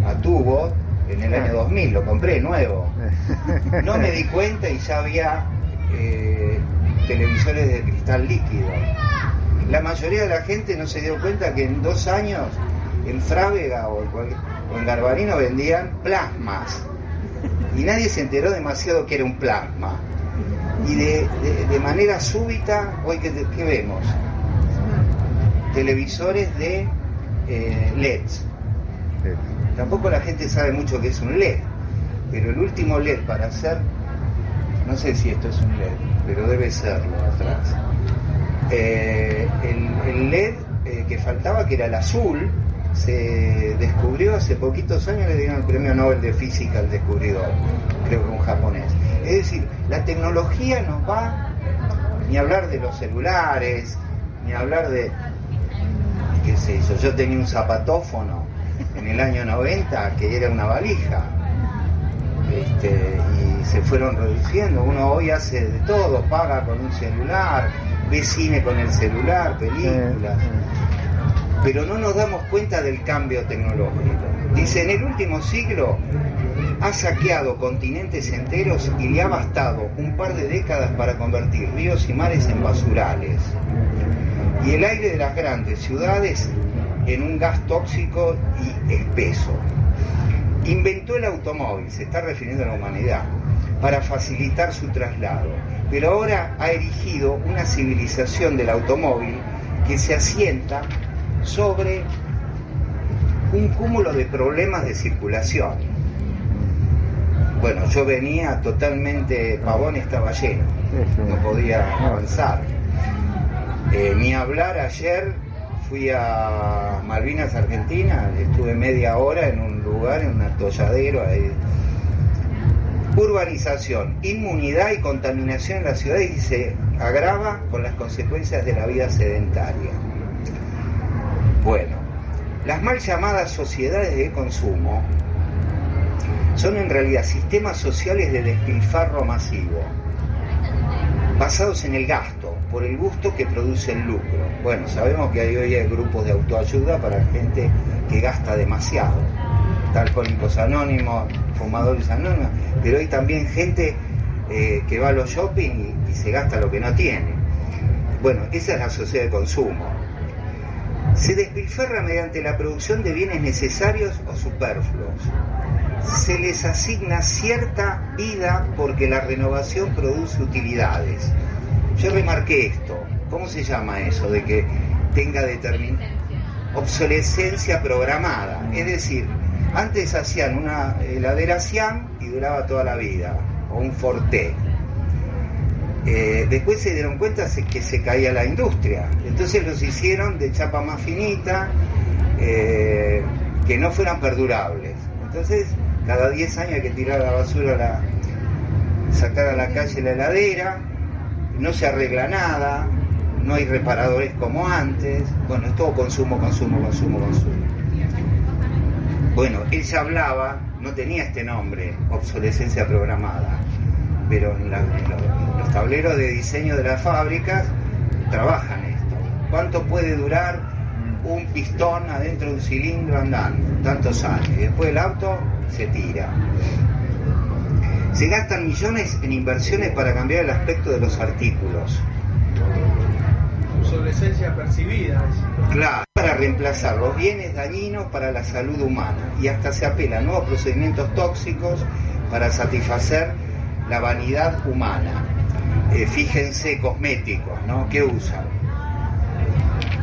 [0.06, 0.72] a tubo
[1.10, 2.88] en el año 2000, lo compré nuevo.
[3.84, 5.46] No me di cuenta y ya había
[5.94, 6.60] eh,
[7.08, 8.68] televisores de cristal líquido.
[9.70, 12.48] La mayoría de la gente no se dio cuenta que en dos años
[13.08, 16.84] en Frávega o en, Garbarino vendían plasmas.
[17.76, 20.00] Y nadie se enteró demasiado que era un plasma.
[20.88, 23.32] Y de, manera súbita, hoy que,
[23.64, 24.06] vemos,
[25.74, 26.88] televisores de
[27.48, 28.46] eh, LEDs.
[29.76, 31.60] Tampoco la gente sabe mucho que es un LED,
[32.36, 33.78] pero el último LED para hacer,
[34.86, 35.88] no sé si esto es un LED,
[36.28, 37.74] pero debe serlo atrás.
[38.70, 42.52] Eh, el, LED eh, que faltaba, que era el azul,
[42.92, 47.48] se descubrió hace poquitos años, le dieron el premio Nobel de Física al descubridor,
[48.10, 48.92] creo que un japonés.
[49.24, 51.54] Es decir, la tecnología nos va,
[52.30, 53.98] ni hablar de los celulares,
[54.46, 55.10] ni hablar de,
[56.46, 58.44] qué sé yo, yo tenía un zapatófono
[58.98, 61.35] en el año 90 que era una valija.
[62.56, 64.84] Este, y se fueron reduciendo.
[64.84, 67.70] Uno hoy hace de todo, paga con un celular,
[68.10, 70.38] ve cine con el celular, películas.
[71.64, 74.26] Pero no nos damos cuenta del cambio tecnológico.
[74.54, 75.98] Dice, en el último siglo
[76.80, 82.08] ha saqueado continentes enteros y le ha bastado un par de décadas para convertir ríos
[82.08, 83.42] y mares en basurales.
[84.66, 86.50] Y el aire de las grandes ciudades
[87.08, 88.36] en un gas tóxico
[88.88, 89.52] y espeso.
[90.66, 93.24] Inventó el automóvil, se está refiriendo a la humanidad,
[93.82, 95.50] para facilitar su traslado,
[95.92, 99.36] pero ahora ha erigido una civilización del automóvil
[99.88, 100.82] que se asienta
[101.44, 102.04] sobre
[103.54, 105.76] un cúmulo de problemas de circulación.
[107.62, 110.64] Bueno, yo venía totalmente, Pavón estaba lleno,
[111.28, 112.62] no podía avanzar.
[113.92, 115.36] Eh, ni hablar ayer
[115.90, 121.24] fui a Malvinas, Argentina, estuve media hora en un lugar, en un atolladero.
[123.16, 128.88] Urbanización, inmunidad y contaminación en la ciudad y se agrava con las consecuencias de la
[128.88, 129.92] vida sedentaria.
[131.64, 131.96] Bueno,
[132.66, 135.02] las mal llamadas sociedades de consumo
[136.56, 139.82] son en realidad sistemas sociales de despilfarro masivo,
[141.40, 144.30] basados en el gasto, por el gusto que produce el lucro.
[144.64, 147.70] Bueno, sabemos que hay hoy hay grupos de autoayuda para gente
[148.10, 149.16] que gasta demasiado,
[149.94, 152.50] alcohólicos anónimos, fumadores anónimos,
[152.84, 153.96] pero hay también gente
[154.50, 157.34] eh, que va a los shopping y, se gasta lo que no tiene.
[158.22, 159.86] Bueno, esa es la sociedad de consumo.
[161.14, 165.22] Se despilfarra mediante la producción de bienes necesarios o superfluos.
[166.04, 171.32] Se les asigna cierta vida porque la renovación produce utilidades
[171.98, 172.98] yo remarqué esto.
[173.30, 174.30] ¿Cómo se llama eso?
[174.30, 174.66] De que
[175.14, 176.26] tenga determinada
[176.76, 178.70] obsolescencia programada.
[178.74, 179.26] Es decir,
[179.74, 183.38] antes hacían una heladera Siam y duraba toda la vida,
[183.72, 184.54] o un Forte.
[186.06, 189.10] Eh, después se dieron cuenta que se caía la industria.
[189.26, 191.70] Entonces los hicieron de chapa más finita,
[192.40, 193.24] eh,
[193.66, 194.94] que no fueran perdurables.
[195.26, 195.68] Entonces,
[196.06, 198.02] cada 10 años hay que tirar la basura, la,
[199.12, 200.80] sacar a la calle la heladera,
[201.60, 202.88] no se arregla nada,
[203.44, 207.66] no hay reparadores como antes, bueno, es todo consumo, consumo, consumo, consumo.
[209.36, 213.60] Bueno, él ya hablaba, no tenía este nombre, obsolescencia programada,
[214.30, 217.66] pero en, los tableros de diseño de las fábricas
[218.32, 219.16] trabajan esto.
[219.50, 220.60] ¿Cuánto puede durar
[221.24, 223.68] un pistón adentro de un cilindro andando?
[223.84, 224.50] Tantos años.
[224.50, 225.38] Y después el auto
[225.70, 226.30] se tira.
[228.16, 232.00] Se gastan millones en inversiones para cambiar el aspecto de los artículos.
[233.82, 235.22] Obsolescencia percibida.
[235.74, 240.22] Claro, para reemplazar los bienes dañinos para la salud humana y hasta se apela a
[240.22, 241.86] nuevos procedimientos tóxicos
[242.32, 243.34] para satisfacer
[243.90, 245.26] la vanidad humana.
[245.94, 247.90] Eh, fíjense, cosméticos, ¿no?
[247.90, 248.46] ¿Qué usan?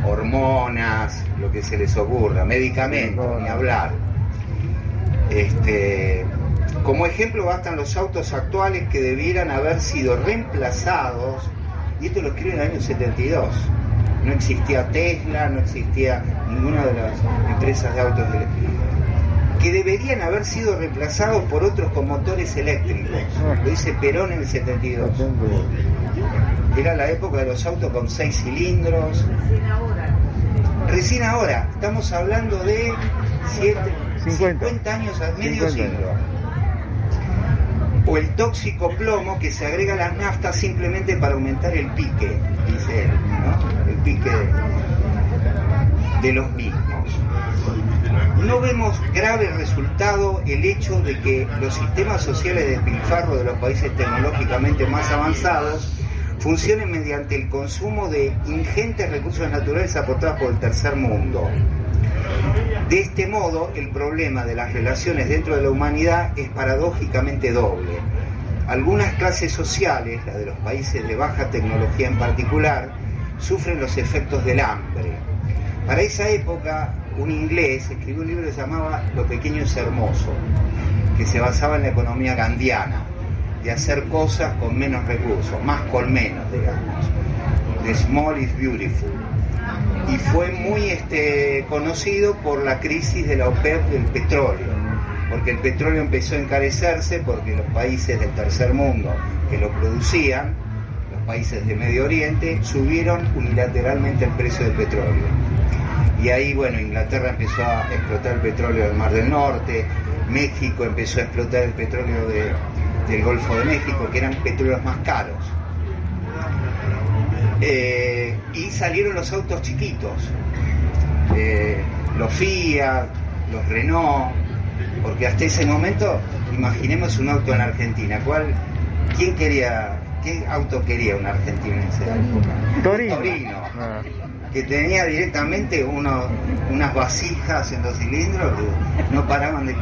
[0.05, 3.91] Hormonas, lo que se les ocurra, medicamentos, ni hablar.
[5.31, 6.25] Este,
[6.83, 11.49] como ejemplo bastan los autos actuales que debieran haber sido reemplazados
[12.01, 13.47] y esto lo escribe en el año 72.
[14.25, 17.13] No existía Tesla, no existía ninguna de las
[17.49, 18.25] empresas de autos
[19.61, 23.21] que deberían haber sido reemplazados por otros con motores eléctricos.
[23.63, 25.09] Lo dice Perón en el 72.
[26.77, 29.25] Era la época de los autos con seis cilindros.
[30.89, 32.93] Recién ahora, estamos hablando de
[34.25, 34.93] 50.
[34.93, 36.32] años, medio siglo.
[38.05, 42.37] O el tóxico plomo que se agrega a las naftas simplemente para aumentar el pique,
[42.67, 43.89] dice él, ¿no?
[43.89, 44.31] El pique
[46.21, 47.09] de los mismos.
[48.45, 53.57] No vemos grave resultado el hecho de que los sistemas sociales de despilfarro de los
[53.59, 55.93] países tecnológicamente más avanzados
[56.39, 61.49] funcionen mediante el consumo de ingentes recursos naturales aportados por el tercer mundo.
[62.89, 67.93] De este modo, el problema de las relaciones dentro de la humanidad es paradójicamente doble.
[68.67, 72.89] Algunas clases sociales, las de los países de baja tecnología en particular,
[73.39, 75.11] sufren los efectos del hambre.
[75.87, 80.33] Para esa época, un inglés escribió un libro que se llamaba Lo pequeño es hermoso,
[81.17, 83.03] que se basaba en la economía gandiana
[83.63, 87.09] de hacer cosas con menos recursos, más con menos, digamos.
[87.83, 89.22] The small is beautiful.
[90.11, 94.67] Y fue muy este, conocido por la crisis de la OPEP del petróleo,
[95.29, 99.13] porque el petróleo empezó a encarecerse porque los países del tercer mundo
[99.49, 100.53] que lo producían,
[101.11, 105.25] los países de Medio Oriente, subieron unilateralmente el precio del petróleo.
[106.21, 109.85] Y ahí, bueno, Inglaterra empezó a explotar el petróleo del Mar del Norte,
[110.29, 112.51] México empezó a explotar el petróleo de,
[113.07, 115.37] del Golfo de México, que eran petróleos más caros.
[117.61, 120.29] Eh, y salieron los autos chiquitos,
[121.35, 121.81] eh,
[122.17, 123.07] los Fiat,
[123.51, 124.31] los Renault,
[125.01, 126.19] porque hasta ese momento,
[126.55, 128.53] imaginemos un auto en Argentina, ¿cuál,
[129.17, 132.49] ¿quién quería, qué auto quería un argentino en esa época?
[132.83, 133.17] Torino.
[133.79, 134.01] Ah.
[134.51, 139.75] que tenía directamente unas vasijas en los cilindros que no paraban de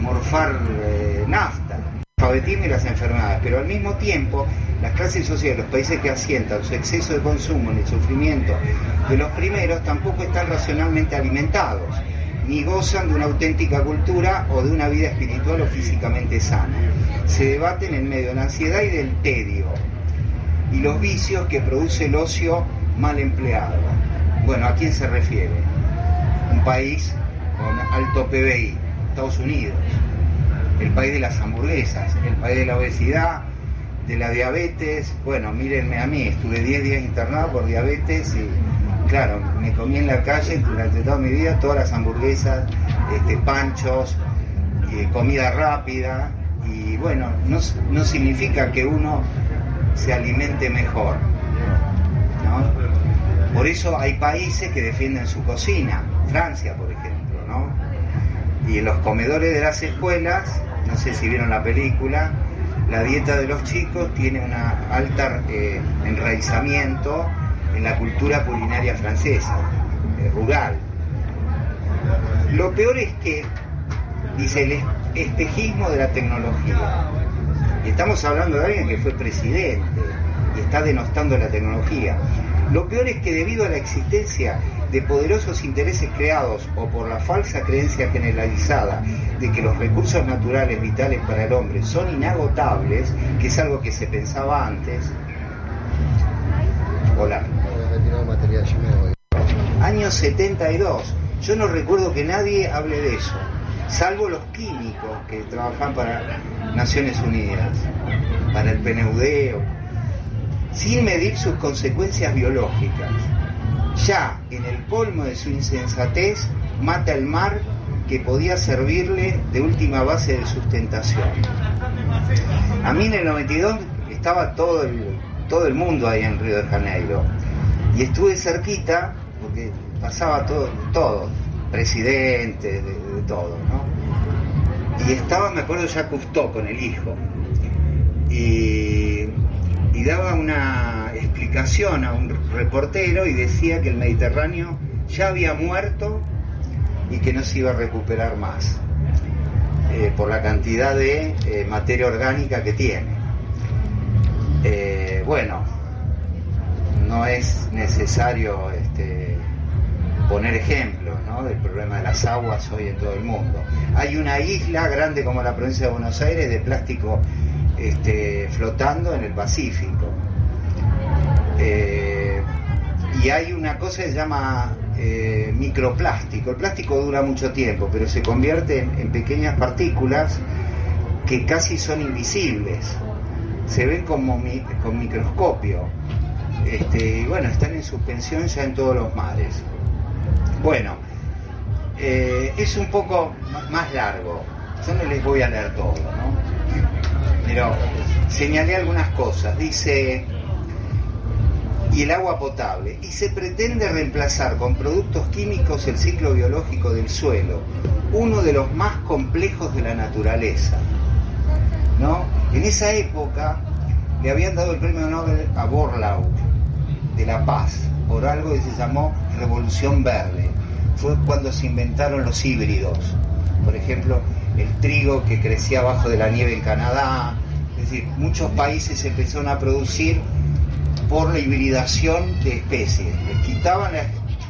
[0.00, 1.78] morfar eh, nafta
[2.22, 4.46] y las enfermedades, pero al mismo tiempo
[4.80, 8.54] las clases sociales, los países que asientan su exceso de consumo en el sufrimiento
[9.08, 11.94] de los primeros tampoco están racionalmente alimentados,
[12.46, 16.76] ni gozan de una auténtica cultura o de una vida espiritual o físicamente sana.
[17.26, 19.66] Se debaten en medio de la ansiedad y del tedio
[20.72, 22.64] y los vicios que produce el ocio
[22.98, 23.74] mal empleado.
[24.46, 25.50] Bueno, ¿a quién se refiere?
[26.52, 27.14] Un país
[27.58, 28.76] con alto PBI,
[29.10, 29.74] Estados Unidos
[30.82, 33.42] el país de las hamburguesas, el país de la obesidad,
[34.06, 35.14] de la diabetes.
[35.24, 38.48] Bueno, mírenme a mí, estuve 10 días internado por diabetes y
[39.08, 42.68] claro, me comí en la calle durante toda mi vida todas las hamburguesas,
[43.14, 44.16] este, panchos,
[44.92, 46.30] eh, comida rápida
[46.66, 47.58] y bueno, no,
[47.90, 49.22] no significa que uno
[49.94, 51.16] se alimente mejor.
[52.44, 53.54] ¿no?
[53.54, 57.70] Por eso hay países que defienden su cocina, Francia por ejemplo, ¿no?
[58.66, 62.30] Y en los comedores de las escuelas no sé si vieron la película,
[62.90, 67.26] la dieta de los chicos tiene un alta eh, enraizamiento
[67.74, 69.56] en la cultura culinaria francesa,
[70.20, 70.76] eh, rural.
[72.50, 73.44] Lo peor es que,
[74.36, 74.80] dice, el
[75.14, 77.06] espejismo de la tecnología.
[77.84, 79.82] Y estamos hablando de alguien que fue presidente
[80.56, 82.16] y está denostando la tecnología.
[82.72, 84.58] Lo peor es que debido a la existencia
[84.90, 89.02] de poderosos intereses creados o por la falsa creencia generalizada
[89.38, 93.92] de que los recursos naturales vitales para el hombre son inagotables, que es algo que
[93.92, 95.10] se pensaba antes.
[97.18, 97.42] Hola.
[99.82, 101.14] Año 72.
[101.42, 103.34] Yo no recuerdo que nadie hable de eso,
[103.88, 106.38] salvo los químicos que trabajan para
[106.74, 107.76] Naciones Unidas,
[108.54, 109.60] para el PNUD,
[110.72, 113.10] sin medir sus consecuencias biológicas
[113.96, 116.46] ya en el colmo de su insensatez,
[116.80, 117.60] mata el mar
[118.08, 121.28] que podía servirle de última base de sustentación.
[122.84, 123.76] A mí en el 92
[124.10, 125.18] estaba todo el,
[125.48, 127.22] todo el mundo ahí en Río de Janeiro
[127.96, 129.70] y estuve cerquita porque
[130.00, 131.28] pasaba todo, todo
[131.70, 135.06] presidente, de, todo, ¿no?
[135.06, 137.14] Y estaba, me acuerdo, ya Cousteau con el hijo.
[138.28, 139.11] Y
[139.94, 144.78] y daba una explicación a un reportero y decía que el Mediterráneo
[145.08, 146.22] ya había muerto
[147.10, 148.80] y que no se iba a recuperar más
[149.92, 153.12] eh, por la cantidad de eh, materia orgánica que tiene.
[154.64, 155.62] Eh, bueno,
[157.06, 159.36] no es necesario este,
[160.28, 163.62] poner ejemplos del problema de las aguas hoy en todo el mundo.
[163.96, 167.20] Hay una isla grande como la provincia de Buenos Aires de plástico
[168.50, 170.06] flotando en el Pacífico.
[171.58, 172.42] Eh,
[173.22, 176.50] y hay una cosa que se llama eh, microplástico.
[176.50, 180.38] El plástico dura mucho tiempo, pero se convierte en, pequeñas partículas
[181.26, 182.96] que casi son invisibles.
[183.66, 185.88] Se ven con microscopio.
[186.66, 189.62] Este, y bueno, están en suspensión ya en todos los mares.
[190.62, 190.96] Bueno,
[191.98, 193.32] eh, es un poco
[193.70, 194.42] más largo.
[194.86, 196.51] Yo no les voy a leer todo, ¿no?
[197.46, 197.72] Pero
[198.28, 199.58] señalé algunas cosas.
[199.58, 200.24] Dice,
[201.92, 207.08] y el agua potable, y se pretende reemplazar con productos químicos el ciclo biológico del
[207.08, 207.60] suelo,
[208.12, 210.78] uno de los más complejos de la naturaleza.
[211.98, 212.24] ¿no?
[212.52, 213.60] En esa época
[214.22, 216.26] le habían dado el premio Nobel a Borlaug
[217.16, 220.50] de la Paz por algo que se llamó Revolución Verde.
[220.96, 222.98] Fue cuando se inventaron los híbridos.
[223.64, 224.20] Por ejemplo,
[224.56, 227.34] el trigo que crecía abajo de la nieve en Canadá.
[227.76, 230.20] Es decir, muchos países empezaron a producir
[231.08, 233.14] por la hibridación de especies.
[233.26, 233.92] Le quitaban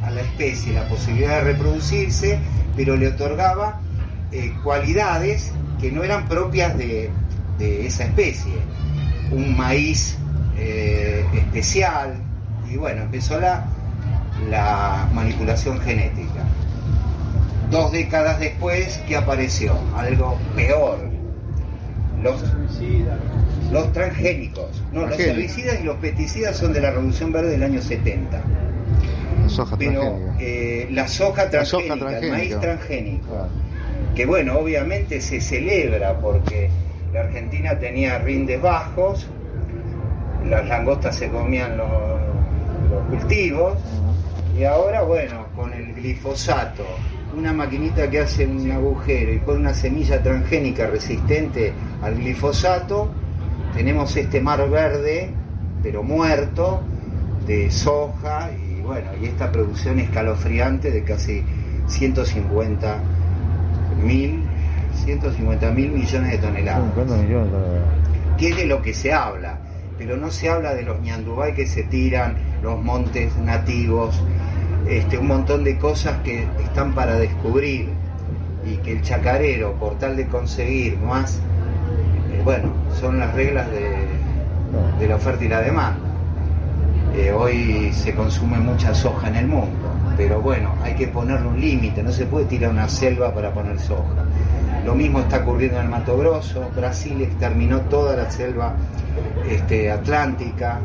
[0.03, 2.39] a la especie la posibilidad de reproducirse,
[2.77, 3.81] pero le otorgaba
[4.33, 7.11] eh, cualidades que no eran propias de,
[7.59, 8.55] esa especie.
[9.31, 10.17] Un maíz
[10.57, 12.15] eh, especial,
[12.69, 13.67] y bueno, empezó la,
[14.51, 16.45] la manipulación genética.
[17.73, 19.73] Dos décadas después, ¿qué apareció?
[19.97, 20.99] Algo peor.
[22.23, 22.45] Los
[23.73, 24.83] los transgénicos.
[24.93, 28.43] No, los herbicidas y los pesticidas son de la Revolución Verde del año 70.
[29.43, 33.49] La soja Pero eh, la soja transgénica, el maíz transgénico,
[34.15, 36.69] que bueno, obviamente se celebra porque
[37.15, 39.27] la Argentina tenía rindes bajos,
[40.47, 41.89] las langostas se comían los,
[42.91, 43.79] los cultivos,
[44.59, 46.85] y ahora bueno, con el glifosato,
[47.37, 51.73] una maquinita que hace un agujero y pone una semilla transgénica resistente
[52.03, 53.11] al glifosato,
[53.75, 55.31] tenemos este mar verde,
[55.83, 56.83] pero muerto,
[57.47, 61.43] de soja y bueno, y esta producción escalofriante de casi
[61.89, 62.99] 150
[64.05, 64.43] mil
[65.05, 66.85] 150 mil millones de toneladas.
[68.39, 69.59] Que es de lo que se habla,
[69.99, 74.23] pero no se habla de los ñandubay que se tiran, los montes nativos,
[74.89, 77.91] este, un montón de cosas que están para descubrir
[78.65, 81.41] y que el chacarero, por tal de conseguir más
[82.45, 85.99] bueno, son las reglas de, la oferta y la demanda.
[87.15, 91.61] Eh, hoy se consume mucha soja en el mundo, pero bueno, hay que ponerle un
[91.61, 94.25] límite, no se puede tirar una selva para poner soja.
[94.85, 98.75] Lo mismo está ocurriendo en el Mato Grosso, Brasil exterminó toda la selva
[99.49, 100.81] este, atlántica,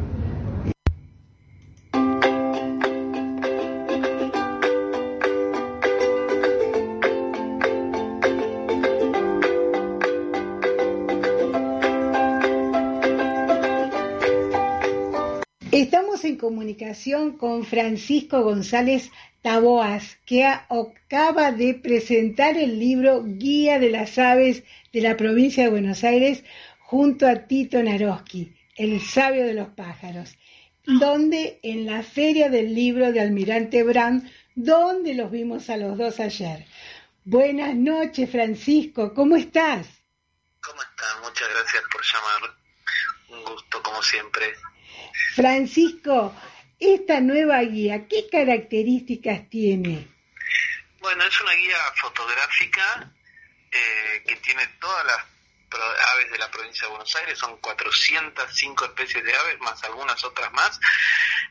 [16.37, 19.11] comunicación con Francisco González
[19.41, 25.69] Taboas, que acaba de presentar el libro Guía de las Aves de la provincia de
[25.69, 26.43] Buenos Aires
[26.79, 30.37] junto a Tito Naroski, el sabio de los pájaros,
[30.85, 36.19] donde en la feria del libro de Almirante Brand, donde los vimos a los dos
[36.19, 36.65] ayer.
[37.23, 39.87] Buenas noches, Francisco, ¿cómo estás?
[40.61, 41.17] ¿Cómo estás?
[41.23, 42.57] Muchas gracias por llamar.
[43.29, 44.55] Un gusto, como siempre.
[45.35, 46.35] Francisco,
[46.79, 50.07] esta nueva guía, ¿qué características tiene?
[50.99, 53.11] Bueno, es una guía fotográfica
[53.71, 55.36] eh, que tiene todas las
[55.71, 60.51] aves de la provincia de Buenos Aires, son 405 especies de aves, más algunas otras
[60.53, 60.79] más,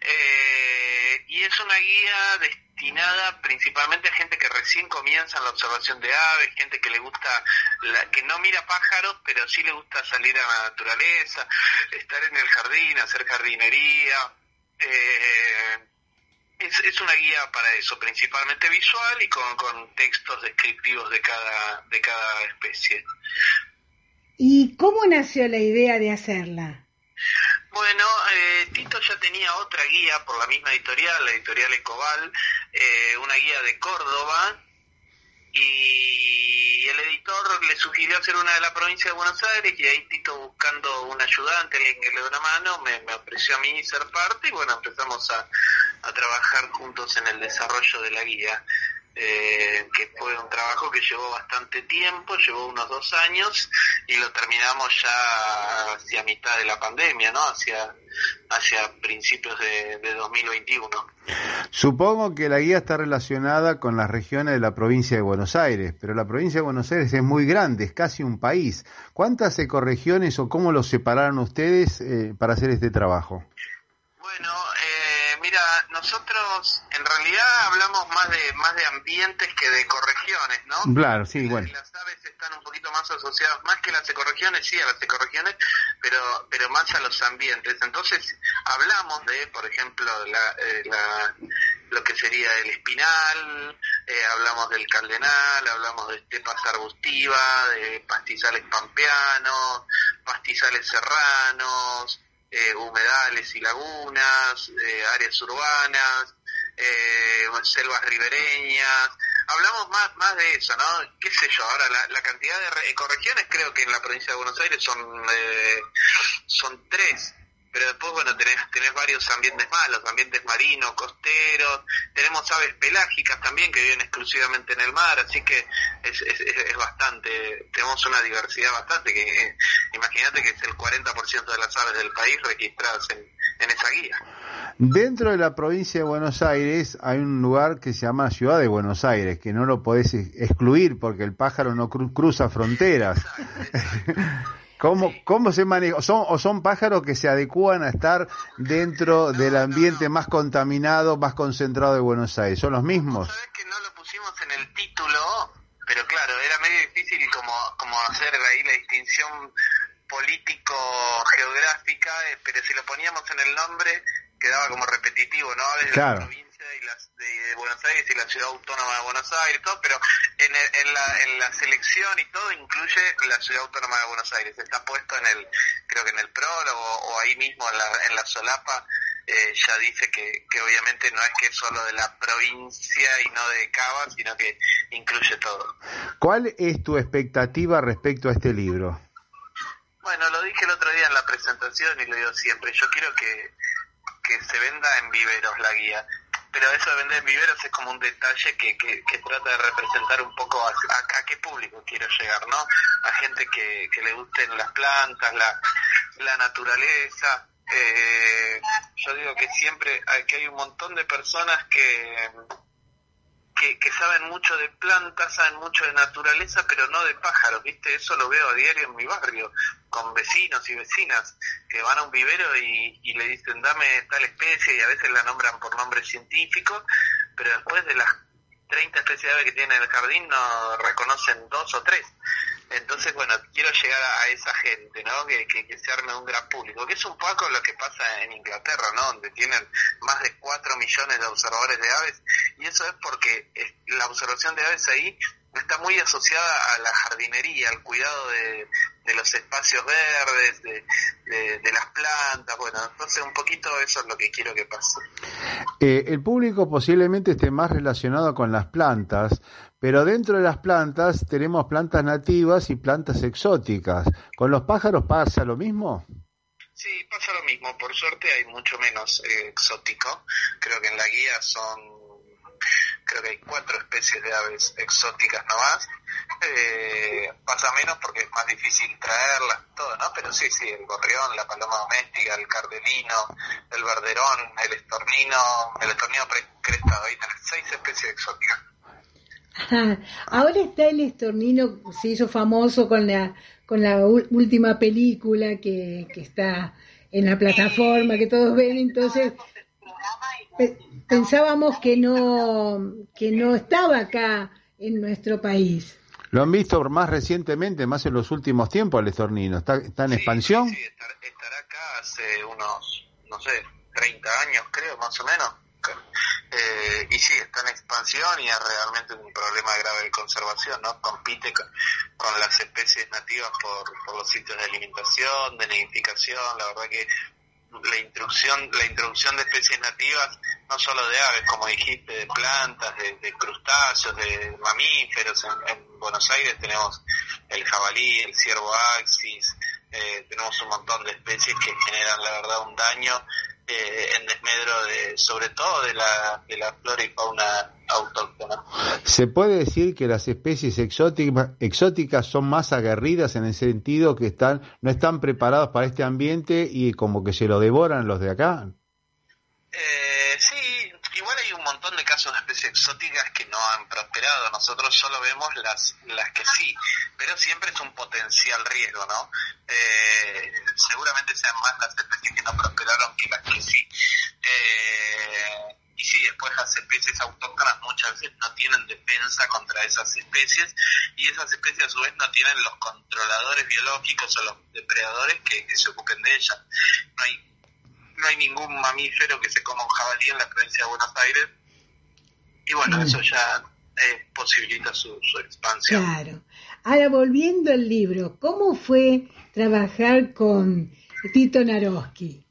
[0.01, 6.01] eh, y es una guía destinada principalmente a gente que recién comienza en la observación
[6.01, 7.45] de aves, gente que le gusta,
[7.83, 11.49] la, que no mira pájaros, pero sí le gusta salir a la naturaleza,
[11.93, 14.33] estar en el jardín, hacer jardinería.
[14.79, 15.79] Eh,
[16.59, 21.83] es, es, una guía para eso, principalmente visual y con, con textos descriptivos de cada,
[21.89, 23.05] de cada especie.
[24.39, 26.87] ¿Y cómo nació la idea de hacerla?
[27.71, 32.33] Bueno, eh, Tito ya tenía otra guía por la misma editorial, la editorial Ecobal,
[32.73, 34.63] eh, una guía de Córdoba,
[35.53, 40.07] y el editor le sugirió hacer una de la provincia de Buenos Aires, y ahí
[40.09, 43.83] Tito buscando un ayudante, alguien que le dé una mano, me, me ofreció a mí
[43.85, 45.49] ser parte, y bueno, empezamos a,
[46.03, 48.65] a trabajar juntos en el desarrollo de la guía.
[49.19, 53.71] Eh, que fue un trabajo que llevó bastante tiempo, llevó unos dos años
[54.07, 57.41] y lo terminamos ya hacia mitad de la pandemia, ¿no?
[57.49, 57.95] Hacia,
[58.51, 60.89] hacia principios de, de 2021.
[61.71, 65.95] Supongo que la guía está relacionada con las regiones de la provincia de Buenos Aires,
[65.99, 68.85] pero la provincia de Buenos Aires es muy grande, es casi un país.
[69.15, 73.43] ¿Cuántas ecorregiones o cómo los separaron ustedes eh, para hacer este trabajo?
[74.21, 74.51] Bueno,
[75.41, 75.61] mira,
[75.91, 80.95] nosotros en realidad hablamos más de más de ambientes que de ecorregiones, ¿no?
[80.95, 81.69] Claro, sí, bueno.
[81.73, 85.57] Las aves están un poquito más asociadas, más que las ecorregiones, sí, a las ecorregiones,
[86.01, 87.77] pero pero más a los ambientes.
[87.81, 91.35] Entonces, hablamos de, por ejemplo, la, eh, la
[91.91, 98.65] lo que sería el espinal, eh, hablamos del cardenal, hablamos de estepas arbustivas, de pastizales
[98.71, 99.83] pampeanos,
[100.25, 102.21] pastizales serranos,
[102.51, 106.35] eh, humedales y lagunas, eh, áreas urbanas,
[106.77, 109.11] eh, selvas ribereñas.
[109.49, 110.85] Hablamos más más de eso, ¿no?
[111.21, 111.65] ¿Qué sé yo?
[111.65, 114.99] Ahora, la, cantidad de ecorregiones creo que en la provincia de Buenos Aires son,
[115.31, 115.83] eh,
[116.47, 117.35] son tres
[117.77, 123.71] pero después, bueno, tenés, tenés varios ambientes malos, ambientes marinos, costeros, tenemos aves pelágicas también
[123.71, 125.59] que viven exclusivamente en el mar, así que
[126.03, 129.57] es, es, es bastante, tenemos una diversidad bastante, que eh,
[129.93, 134.25] imagínate que es el 40% de las aves del país registradas en, en esa guía.
[134.79, 138.69] Dentro de la provincia de Buenos Aires hay un lugar que se llama Ciudad de
[138.69, 143.21] Buenos Aires, que no lo podés excluir porque el pájaro no cru cruza fronteras.
[144.79, 146.03] ¿Cómo, ¿Cómo se maneja?
[146.03, 151.35] ¿Son, ¿O son pájaros que se adecúan a estar dentro del ambiente más contaminado, más
[151.35, 152.59] concentrado de Buenos Aires?
[152.59, 153.29] ¿Son los mismos?
[153.29, 155.53] Sabes que no lo pusimos en el título,
[155.87, 159.53] pero claro, era medio difícil como, como hacer ahí la distinción
[160.09, 164.05] político-geográfica, eh, pero si lo poníamos en el nombre
[164.39, 165.65] quedaba como repetitivo, ¿no?
[165.81, 166.21] Desde claro.
[166.21, 166.27] la
[166.75, 170.01] y las, de, Buenos Aires y la ciudad autónoma de Buenos Aires, todo, pero
[170.39, 174.33] en, el, en, la, en la selección y todo incluye la ciudad autónoma de Buenos
[174.35, 174.59] Aires.
[174.59, 175.49] Está puesto en el,
[175.87, 178.87] creo que en el prólogo o ahí mismo en la, en la solapa.
[179.29, 183.29] Eh, ya dice que, que obviamente no es que es solo de la provincia y
[183.31, 184.57] no de Cava, sino que
[184.91, 185.77] incluye todo.
[186.21, 189.01] ¿Cuál es tu expectativa respecto a este libro?
[190.01, 192.73] Bueno, lo dije el otro día en la presentación y lo digo siempre.
[192.73, 193.55] Yo quiero que,
[194.23, 196.07] que se venda en viveros la guía.
[196.53, 200.23] Pero eso de vender en viveros es como un detalle que, que, trata de representar
[200.23, 202.67] un poco a, a, a, qué público quiero llegar, ¿no?
[203.03, 205.61] A gente que, que le gusten las plantas, la,
[206.19, 207.47] la naturaleza.
[207.73, 208.61] Eh,
[208.97, 212.31] yo digo que siempre hay, que hay un montón de personas que,
[213.57, 217.95] que, que saben mucho de plantas, saben mucho de naturaleza, pero no de pájaros, ¿viste?
[217.95, 219.51] Eso lo veo a diario en mi barrio,
[219.89, 221.37] con vecinos y vecinas
[221.69, 225.23] que van a un vivero y, le dicen dame tal especie y a veces la
[225.23, 226.85] nombran por nombre científico,
[227.35, 228.15] pero después de las
[228.69, 232.07] 30 especies de aves que tienen en el jardín no reconocen dos o tres.
[232.71, 235.27] Entonces, bueno, quiero llegar a esa gente, ¿no?
[235.27, 238.23] Que, que, que, se arme un gran público, que es un poco lo que pasa
[238.23, 239.03] en Inglaterra, ¿no?
[239.13, 239.69] Donde tienen
[240.01, 242.23] más de 4 millones de observadores de aves,
[242.59, 243.53] y eso es porque
[243.87, 245.19] la observación de aves ahí
[245.55, 248.69] está muy asociada a la jardinería, al cuidado de,
[249.07, 250.85] de los espacios verdes, de,
[251.27, 255.01] de, de, las plantas, bueno, entonces un poquito eso es lo que quiero que pase.
[255.81, 259.41] Eh, el público posiblemente esté más relacionado con las plantas,
[259.79, 264.07] pero dentro de las plantas tenemos plantas nativas y plantas exóticas.
[264.37, 266.07] ¿Con los pájaros pasa lo mismo?
[266.73, 267.77] Sí, pasa lo mismo.
[267.79, 270.25] Por suerte hay mucho menos eh, exótico.
[270.61, 271.81] Creo que en la guía son,
[273.05, 275.89] creo que hay cuatro especies de aves exóticas nomás.
[276.43, 280.13] Eh, pasa menos porque es más difícil traerlas, todo, ¿no?
[280.15, 283.27] Pero sí, sí, el gorrión, la paloma doméstica, el cardelino,
[283.71, 286.29] el verderón, el estornino, el estornino
[286.61, 288.59] crestado, ahí tenés seis especies exóticas.
[290.27, 293.35] Ahora está el estornino, se hizo famoso con la
[293.67, 296.73] con la última película que, que está
[297.11, 299.33] en la plataforma que todos ven, entonces
[300.57, 300.79] pe
[301.09, 305.99] pensábamos que no que no estaba acá en nuestro país.
[306.31, 309.59] Lo han visto más recientemente, más en los últimos tiempos, el estornino.
[309.59, 310.69] ¿Está, está en sí, expansión?
[310.69, 313.51] Sí, sí estará, estará acá hace unos, no sé,
[313.95, 315.66] 30 años creo, más o menos.
[316.51, 321.01] Eh, y sí, está en expansión y es realmente un problema grave de conservación, ¿no?
[321.01, 321.67] Compite con,
[322.41, 327.07] las especies nativas por, por, los sitios de alimentación, de nidificación, la verdad que
[327.85, 332.97] la introducción, la introducción de especies nativas, no solo de aves, como dijiste, de plantas,
[332.97, 337.03] de, de crustáceos, de mamíferos, en, en, Buenos Aires tenemos
[337.49, 339.57] el jabalí, el ciervo axis,
[339.91, 343.27] eh, tenemos un montón de especies que generan la verdad un daño
[343.69, 348.65] eh, en desmedro de, sobre todo de la, de la flora y fauna autóctona.
[349.05, 354.27] ¿Se puede decir que las especies exóticas, exóticas son más aguerridas en el sentido que
[354.27, 358.31] están, no están preparadas para este ambiente y como que se lo devoran los de
[358.31, 358.69] acá?
[359.73, 360.93] Eh, sí,
[361.27, 364.49] igual hay un montón de casos de especies exóticas que no han prosperado.
[364.51, 366.73] Nosotros solo vemos las, las que sí,
[367.17, 369.31] pero siempre es un potencial riesgo, ¿no?
[369.67, 373.89] Eh, seguramente sean más las especies que no prosperaron que las que sí.
[374.41, 380.77] Eh, y sí, después las especies autóctonas muchas veces no tienen defensa contra esas especies
[381.17, 385.67] y esas especies a su vez no tienen los controladores biológicos o los depredadores que,
[385.75, 386.61] se ocupen de ellas.
[387.17, 387.56] No hay,
[388.19, 391.49] no hay ningún mamífero que se coma un jabalí en la provincia de Buenos Aires
[392.67, 393.63] y bueno, eso ya
[393.97, 396.05] eh, posibilita su, su expansión.
[396.05, 396.43] Claro.
[396.83, 400.93] Ahora, volviendo al libro, ¿cómo fue trabajar con
[401.33, 402.45] Tito Naroski?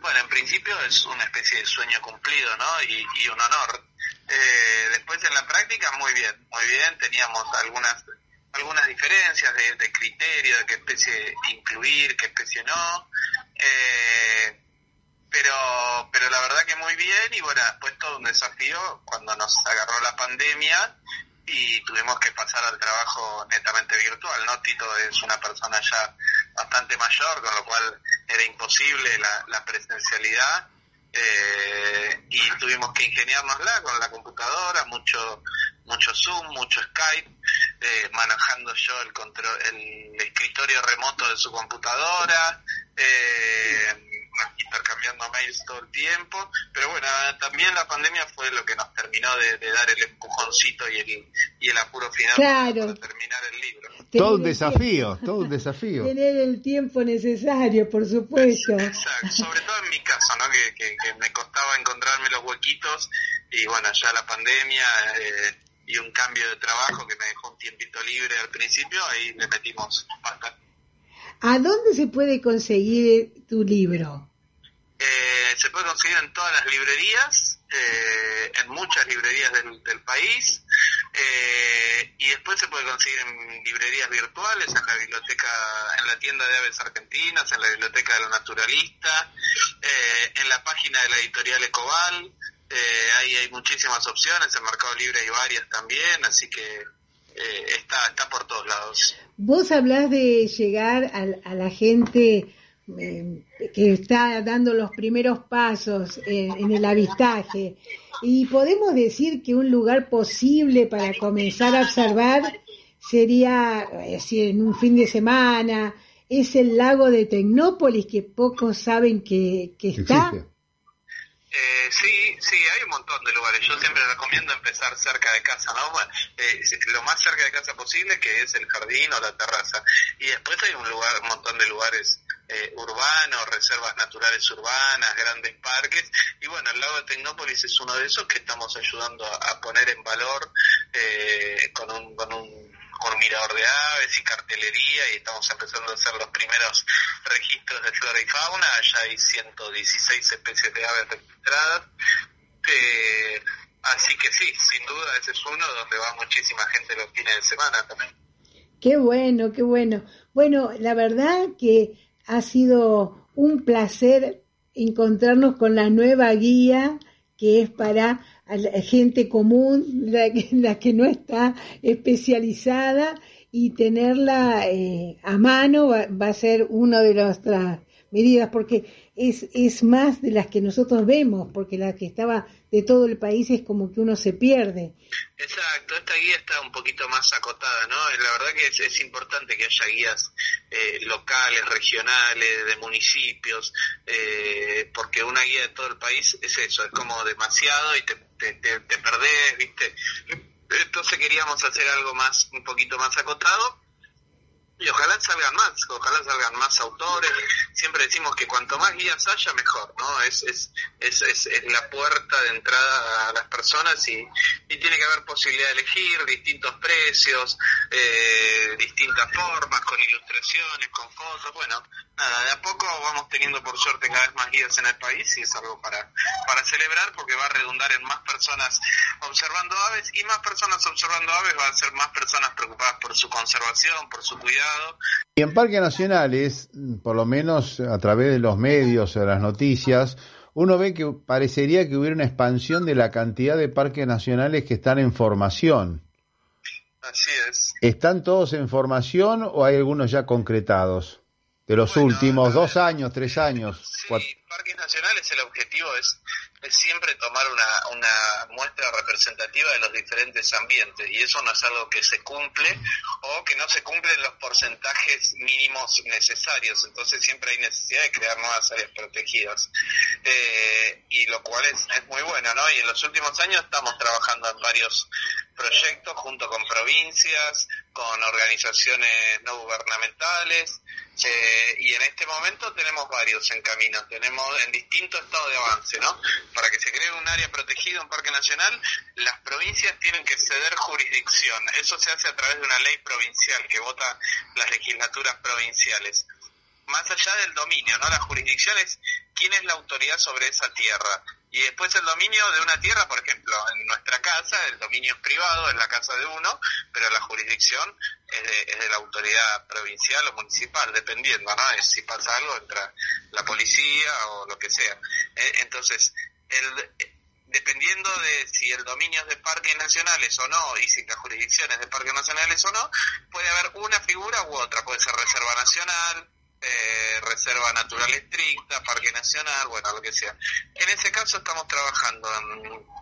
[0.00, 2.82] Bueno, en principio es una especie de sueño cumplido, ¿no?
[2.88, 3.84] Y, un honor.
[4.28, 6.98] Eh, después en la práctica, muy bien, muy bien.
[6.98, 8.04] Teníamos algunas
[8.52, 13.10] algunas diferencias de, criterio, de qué especie incluir, qué especie no.
[13.54, 14.60] Eh,
[15.30, 19.56] pero pero la verdad que muy bien y bueno, después todo un desafío cuando nos
[19.66, 20.96] agarró la pandemia
[21.46, 24.60] y tuvimos que pasar al trabajo netamente virtual, ¿no?
[24.60, 26.14] Tito es una persona ya
[26.54, 30.68] bastante mayor, con lo cual era imposible la, la presencialidad
[31.12, 35.42] eh, y tuvimos que ingeniárnosla con la computadora, mucho
[35.86, 37.30] mucho Zoom, mucho Skype,
[37.80, 42.62] eh, manejando yo el control, el escritorio remoto de su computadora,
[42.94, 44.17] eh,
[44.58, 47.06] intercambiando mails todo el tiempo, pero bueno,
[47.40, 51.68] también la pandemia fue lo que nos terminó de, dar el empujoncito y el, y
[51.70, 53.88] el apuro final para terminar el libro.
[54.12, 56.04] todo un desafío, todo un desafío.
[56.04, 58.78] Tener el tiempo necesario, por supuesto.
[58.78, 60.44] Exacto, sobre todo en mi caso, ¿no?
[60.50, 63.10] que, que, me costaba encontrarme los huequitos
[63.50, 64.86] y bueno, ya la pandemia...
[65.20, 65.58] Eh,
[65.88, 69.48] y un cambio de trabajo que me dejó un tiempito libre al principio, ahí le
[69.48, 70.68] metimos bastante.
[71.40, 74.27] ¿A dónde se puede conseguir tu libro?
[75.00, 80.64] Eh, se puede conseguir en todas las librerías, eh, en muchas librerías del, país,
[81.12, 85.48] eh, y después se puede conseguir en librerías virtuales, en la biblioteca,
[86.00, 89.32] en la tienda de aves argentinas, en la biblioteca de la naturalista,
[90.34, 92.32] en la página de la editorial Ecobal,
[93.18, 96.84] ahí hay muchísimas opciones, en Mercado Libre hay varias también, así que
[97.34, 99.16] está, está por todos lados.
[99.36, 102.57] Vos hablás de llegar a la gente eh,
[102.96, 107.76] que está dando los primeros pasos en, el avistaje.
[108.22, 112.42] Y podemos decir que un lugar posible para comenzar a observar
[112.98, 115.94] sería, eh, si en un fin de semana,
[116.28, 120.46] es el lago de Tecnópolis, que pocos saben que, está.
[121.50, 123.60] Eh, sí, sí, hay un montón de lugares.
[123.66, 125.92] Yo siempre recomiendo empezar cerca de casa, ¿no?
[126.92, 129.82] lo más cerca de casa posible, que es el jardín o la terraza.
[130.18, 135.54] Y después hay un lugar, un montón de lugares eh, urbanos, reservas naturales urbanas, grandes
[135.56, 136.10] parques.
[136.40, 139.88] Y bueno, el lago de Tecnópolis es uno de esos que estamos ayudando a, poner
[139.90, 140.50] en valor
[140.92, 142.68] eh, con, un, con, un,
[143.18, 146.86] mirador de aves y cartelería y estamos empezando a hacer los primeros
[147.24, 148.66] registros de flora y fauna.
[148.78, 151.82] Allá hay 116 especies de aves registradas.
[152.68, 153.42] Eh,
[153.82, 157.42] así que sí, sin duda ese es uno donde va muchísima gente los fines de
[157.42, 158.14] semana también.
[158.80, 160.04] Qué bueno, qué bueno.
[160.32, 166.98] Bueno, la verdad que ha sido un placer encontrarnos con la nueva guía
[167.38, 168.20] que es para
[168.56, 169.84] la gente común,
[170.52, 173.14] la, que no está especializada
[173.50, 177.80] y tenerla eh, a mano va, va, a ser una de nuestras
[178.10, 178.84] medidas porque
[179.18, 183.18] es, es más de las que nosotros vemos, porque la que estaba de todo el
[183.18, 184.94] país es como que uno se pierde.
[185.36, 187.96] Exacto, esta guía está un poquito más acotada, ¿no?
[187.96, 190.32] La verdad que es, importante que haya guías
[190.70, 193.72] eh, locales, regionales, de municipios,
[194.06, 198.14] eh, porque una guía de todo el país es eso, es como demasiado y te,
[198.38, 199.94] te, te perdés, ¿viste?
[200.84, 203.87] Entonces queríamos hacer algo más, un poquito más acotado
[204.80, 207.30] y ojalá salgan más, ojalá salgan más autores.
[207.74, 210.22] Siempre decimos que cuanto más guías haya, mejor, ¿no?
[210.22, 210.70] Es, es,
[211.00, 214.26] es, es, la puerta de entrada a las personas y,
[214.68, 217.58] tiene que haber posibilidad de elegir distintos precios,
[217.90, 221.52] eh, distintas formas, con ilustraciones, con fotos.
[221.52, 221.82] Bueno,
[222.16, 225.36] nada, de a poco vamos teniendo por suerte cada vez más guías en el país
[225.36, 226.12] y es algo para,
[226.46, 228.80] para celebrar porque va a redundar en más personas
[229.20, 233.28] observando aves y más personas observando aves va a ser más personas preocupadas por su
[233.28, 234.67] conservación, por su cuidado
[235.34, 236.68] y en parques nacionales,
[237.02, 240.16] por lo menos a través de los medios o de las noticias,
[240.54, 244.74] uno ve que parecería que hubiera una expansión de la cantidad de parques nacionales que
[244.74, 246.02] están en formación.
[247.00, 247.74] Así es.
[247.80, 251.22] ¿Están todos en formación o hay algunos ya concretados?
[251.68, 253.80] De los últimos dos años, tres años.
[253.84, 254.08] Sí,
[254.48, 256.20] parques nacionales el objetivo es
[256.62, 261.62] es siempre tomar una, una muestra representativa de los diferentes ambientes y eso no es
[261.64, 262.78] algo que se cumple
[263.22, 268.38] o que no se cumplen los porcentajes mínimos necesarios, entonces siempre hay necesidad de crear
[268.38, 269.70] nuevas áreas protegidas
[270.24, 272.70] eh, y lo cual es, es muy bueno, ¿no?
[272.72, 275.08] Y en los últimos años estamos trabajando en varios
[275.56, 280.80] proyectos junto con provincias, con organizaciones no gubernamentales,
[281.24, 285.98] eh, y en este momento tenemos varios en camino, tenemos en distinto estado de avance,
[285.98, 286.20] ¿no?
[286.54, 288.80] Para que se cree un área protegida, un parque nacional,
[289.16, 291.62] las provincias tienen que ceder jurisdicción.
[291.80, 294.18] Eso se hace a través de una ley provincial que vota
[294.56, 296.26] las legislaturas provinciales.
[296.86, 298.08] Más allá del dominio, ¿no?
[298.08, 298.98] La jurisdicción es
[299.34, 301.22] quién es la autoridad sobre esa tierra.
[301.50, 305.20] Y después el dominio de una tierra, por ejemplo, en nuestra casa, el dominio es
[305.20, 306.60] privado, es la casa de uno,
[306.92, 307.96] pero la jurisdicción
[308.26, 311.70] es de, es de la autoridad provincial o municipal, dependiendo, ¿no?
[311.72, 312.92] Es si pasa algo, entra
[313.32, 315.00] la policía o lo que sea.
[315.36, 316.12] Eh, entonces,
[316.50, 316.90] el,
[317.48, 321.70] dependiendo de si el dominio es de parques nacionales o no, y si la jurisdicción
[321.72, 322.90] es de parques nacionales o no,
[323.30, 326.28] puede haber una figura u otra, puede ser reserva nacional,
[326.60, 327.07] eh,
[327.48, 330.36] reserva natural estricta, parque nacional, bueno, lo que sea.
[330.74, 332.98] En ese caso estamos trabajando en,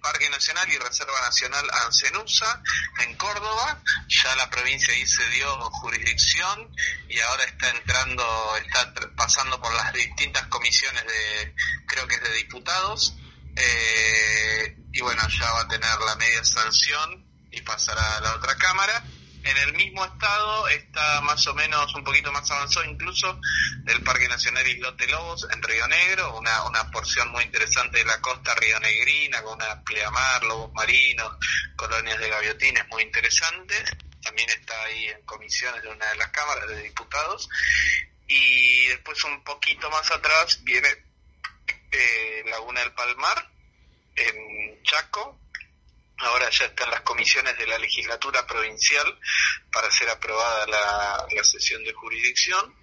[0.00, 2.60] Parque Nacional y Reserva Nacional Ancenusa,
[3.02, 6.74] en Córdoba, ya la provincia ahí se dio jurisdicción
[7.08, 11.54] y ahora está entrando, está pasando por las distintas comisiones de,
[11.86, 13.14] creo que es de diputados,
[13.54, 18.56] eh, y bueno, ya va a tener la media sanción y pasará a la otra
[18.56, 19.04] cámara
[19.42, 23.40] en el mismo estado está más o menos un poquito más avanzado incluso
[23.86, 28.20] el Parque Nacional Islote Lobos en Río Negro, una, una porción muy interesante de la
[28.20, 31.36] costa rionegrina con una pleamar, lobos marinos,
[31.76, 33.90] colonias de gaviotines muy interesantes.
[34.22, 37.48] También está ahí en comisiones de una de las cámaras de diputados.
[38.28, 40.88] Y después un poquito más atrás viene
[41.90, 43.48] eh, Laguna del Palmar,
[44.14, 45.38] en Chaco,
[46.20, 49.18] Ahora ya están las comisiones de la legislatura provincial
[49.72, 52.78] para ser aprobada la, sesión de jurisdicción.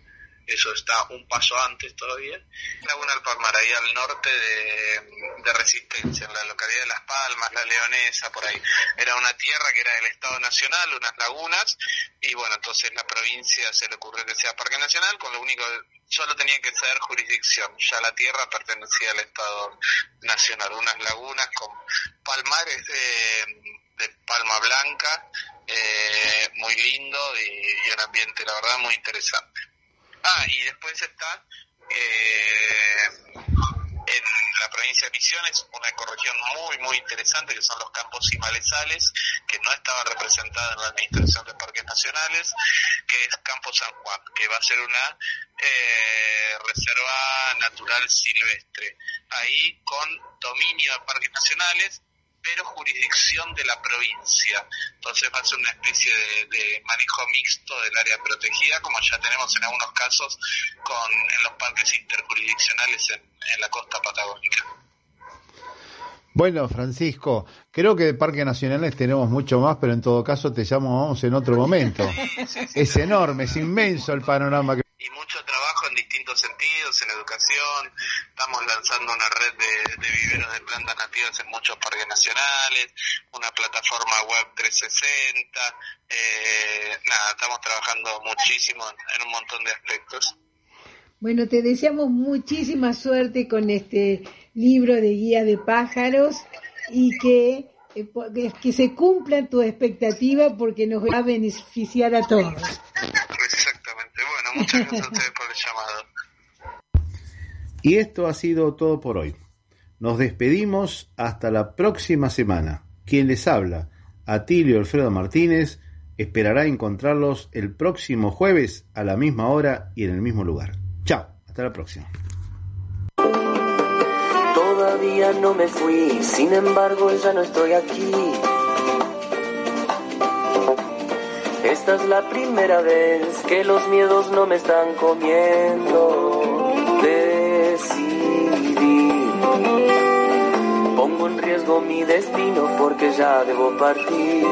[0.48, 2.42] Eso está un paso antes todavía.
[2.84, 5.02] Laguna del Palmar, ahí al norte de,
[5.44, 8.60] de Resistencia, en la localidad de Las Palmas, La Leonesa, por ahí.
[8.98, 11.78] Era una tierra que era del Estado Nacional, unas lagunas,
[12.22, 15.64] y bueno, entonces la provincia se le ocurrió que sea Parque Nacional, con lo único,
[16.08, 17.76] solo tenía que ser jurisdicción.
[17.78, 19.80] Ya la tierra pertenecía al Estado
[20.22, 21.70] Nacional, unas lagunas con
[22.24, 25.30] palmares de, de palma blanca,
[25.68, 29.62] eh, muy lindo y, y un ambiente, la verdad, muy interesante.
[30.24, 31.46] Ah, y después está
[31.90, 33.10] eh,
[34.08, 34.24] en
[34.62, 39.12] la provincia de Misiones una ecorregión muy, muy interesante que son los campos y malezales,
[39.48, 42.54] que no estaba representada en la Administración de Parques Nacionales,
[43.08, 45.18] que es Campo San Juan, que va a ser una
[45.60, 48.98] eh, reserva natural silvestre.
[49.30, 52.02] Ahí con dominio de parques nacionales,
[52.42, 54.66] pero jurisdicción de la provincia.
[54.96, 59.20] Entonces va a ser una especie de, de, manejo mixto del área protegida, como ya
[59.20, 60.38] tenemos en algunos casos
[60.84, 64.66] con en los parques interjurisdiccionales en, en la costa patagónica.
[66.34, 70.64] Bueno, Francisco, creo que de parques nacionales tenemos mucho más, pero en todo caso te
[70.64, 72.08] llamamos en otro momento.
[72.38, 72.80] Sí, sí, sí.
[72.80, 77.94] Es enorme, es inmenso el panorama que y mucho trabajo en distintos sentidos, en educación,
[78.30, 82.88] estamos lanzando una red de, de, viveros de plantas nativas en muchos parques nacionales,
[83.32, 85.76] una plataforma web 360,
[86.10, 90.36] eh, nada, estamos trabajando muchísimo en, en un montón de aspectos.
[91.20, 96.36] Bueno, te deseamos muchísima suerte con este libro de guía de pájaros
[96.92, 102.54] y que, eh, que se cumpla tu expectativa porque nos va a beneficiar a todos.
[102.54, 104.22] Exactamente.
[104.22, 107.08] Bueno, muchas gracias a ustedes por el llamado.
[107.82, 109.36] Y esto ha sido todo por hoy.
[110.00, 112.84] Nos despedimos hasta la próxima semana.
[113.06, 113.90] Quien les habla,
[114.28, 115.80] Atilio Alfredo Martínez,
[116.18, 120.87] esperará encontrarlos el próximo jueves a la misma hora y en el mismo lugar.
[121.58, 122.06] Hasta la próxima.
[124.54, 128.12] Todavía no me fui, sin embargo ya no estoy aquí.
[131.64, 136.76] Esta es la primera vez que los miedos no me están comiendo.
[137.02, 138.12] Decidí.
[140.96, 144.46] Pongo en riesgo mi destino porque ya debo partir.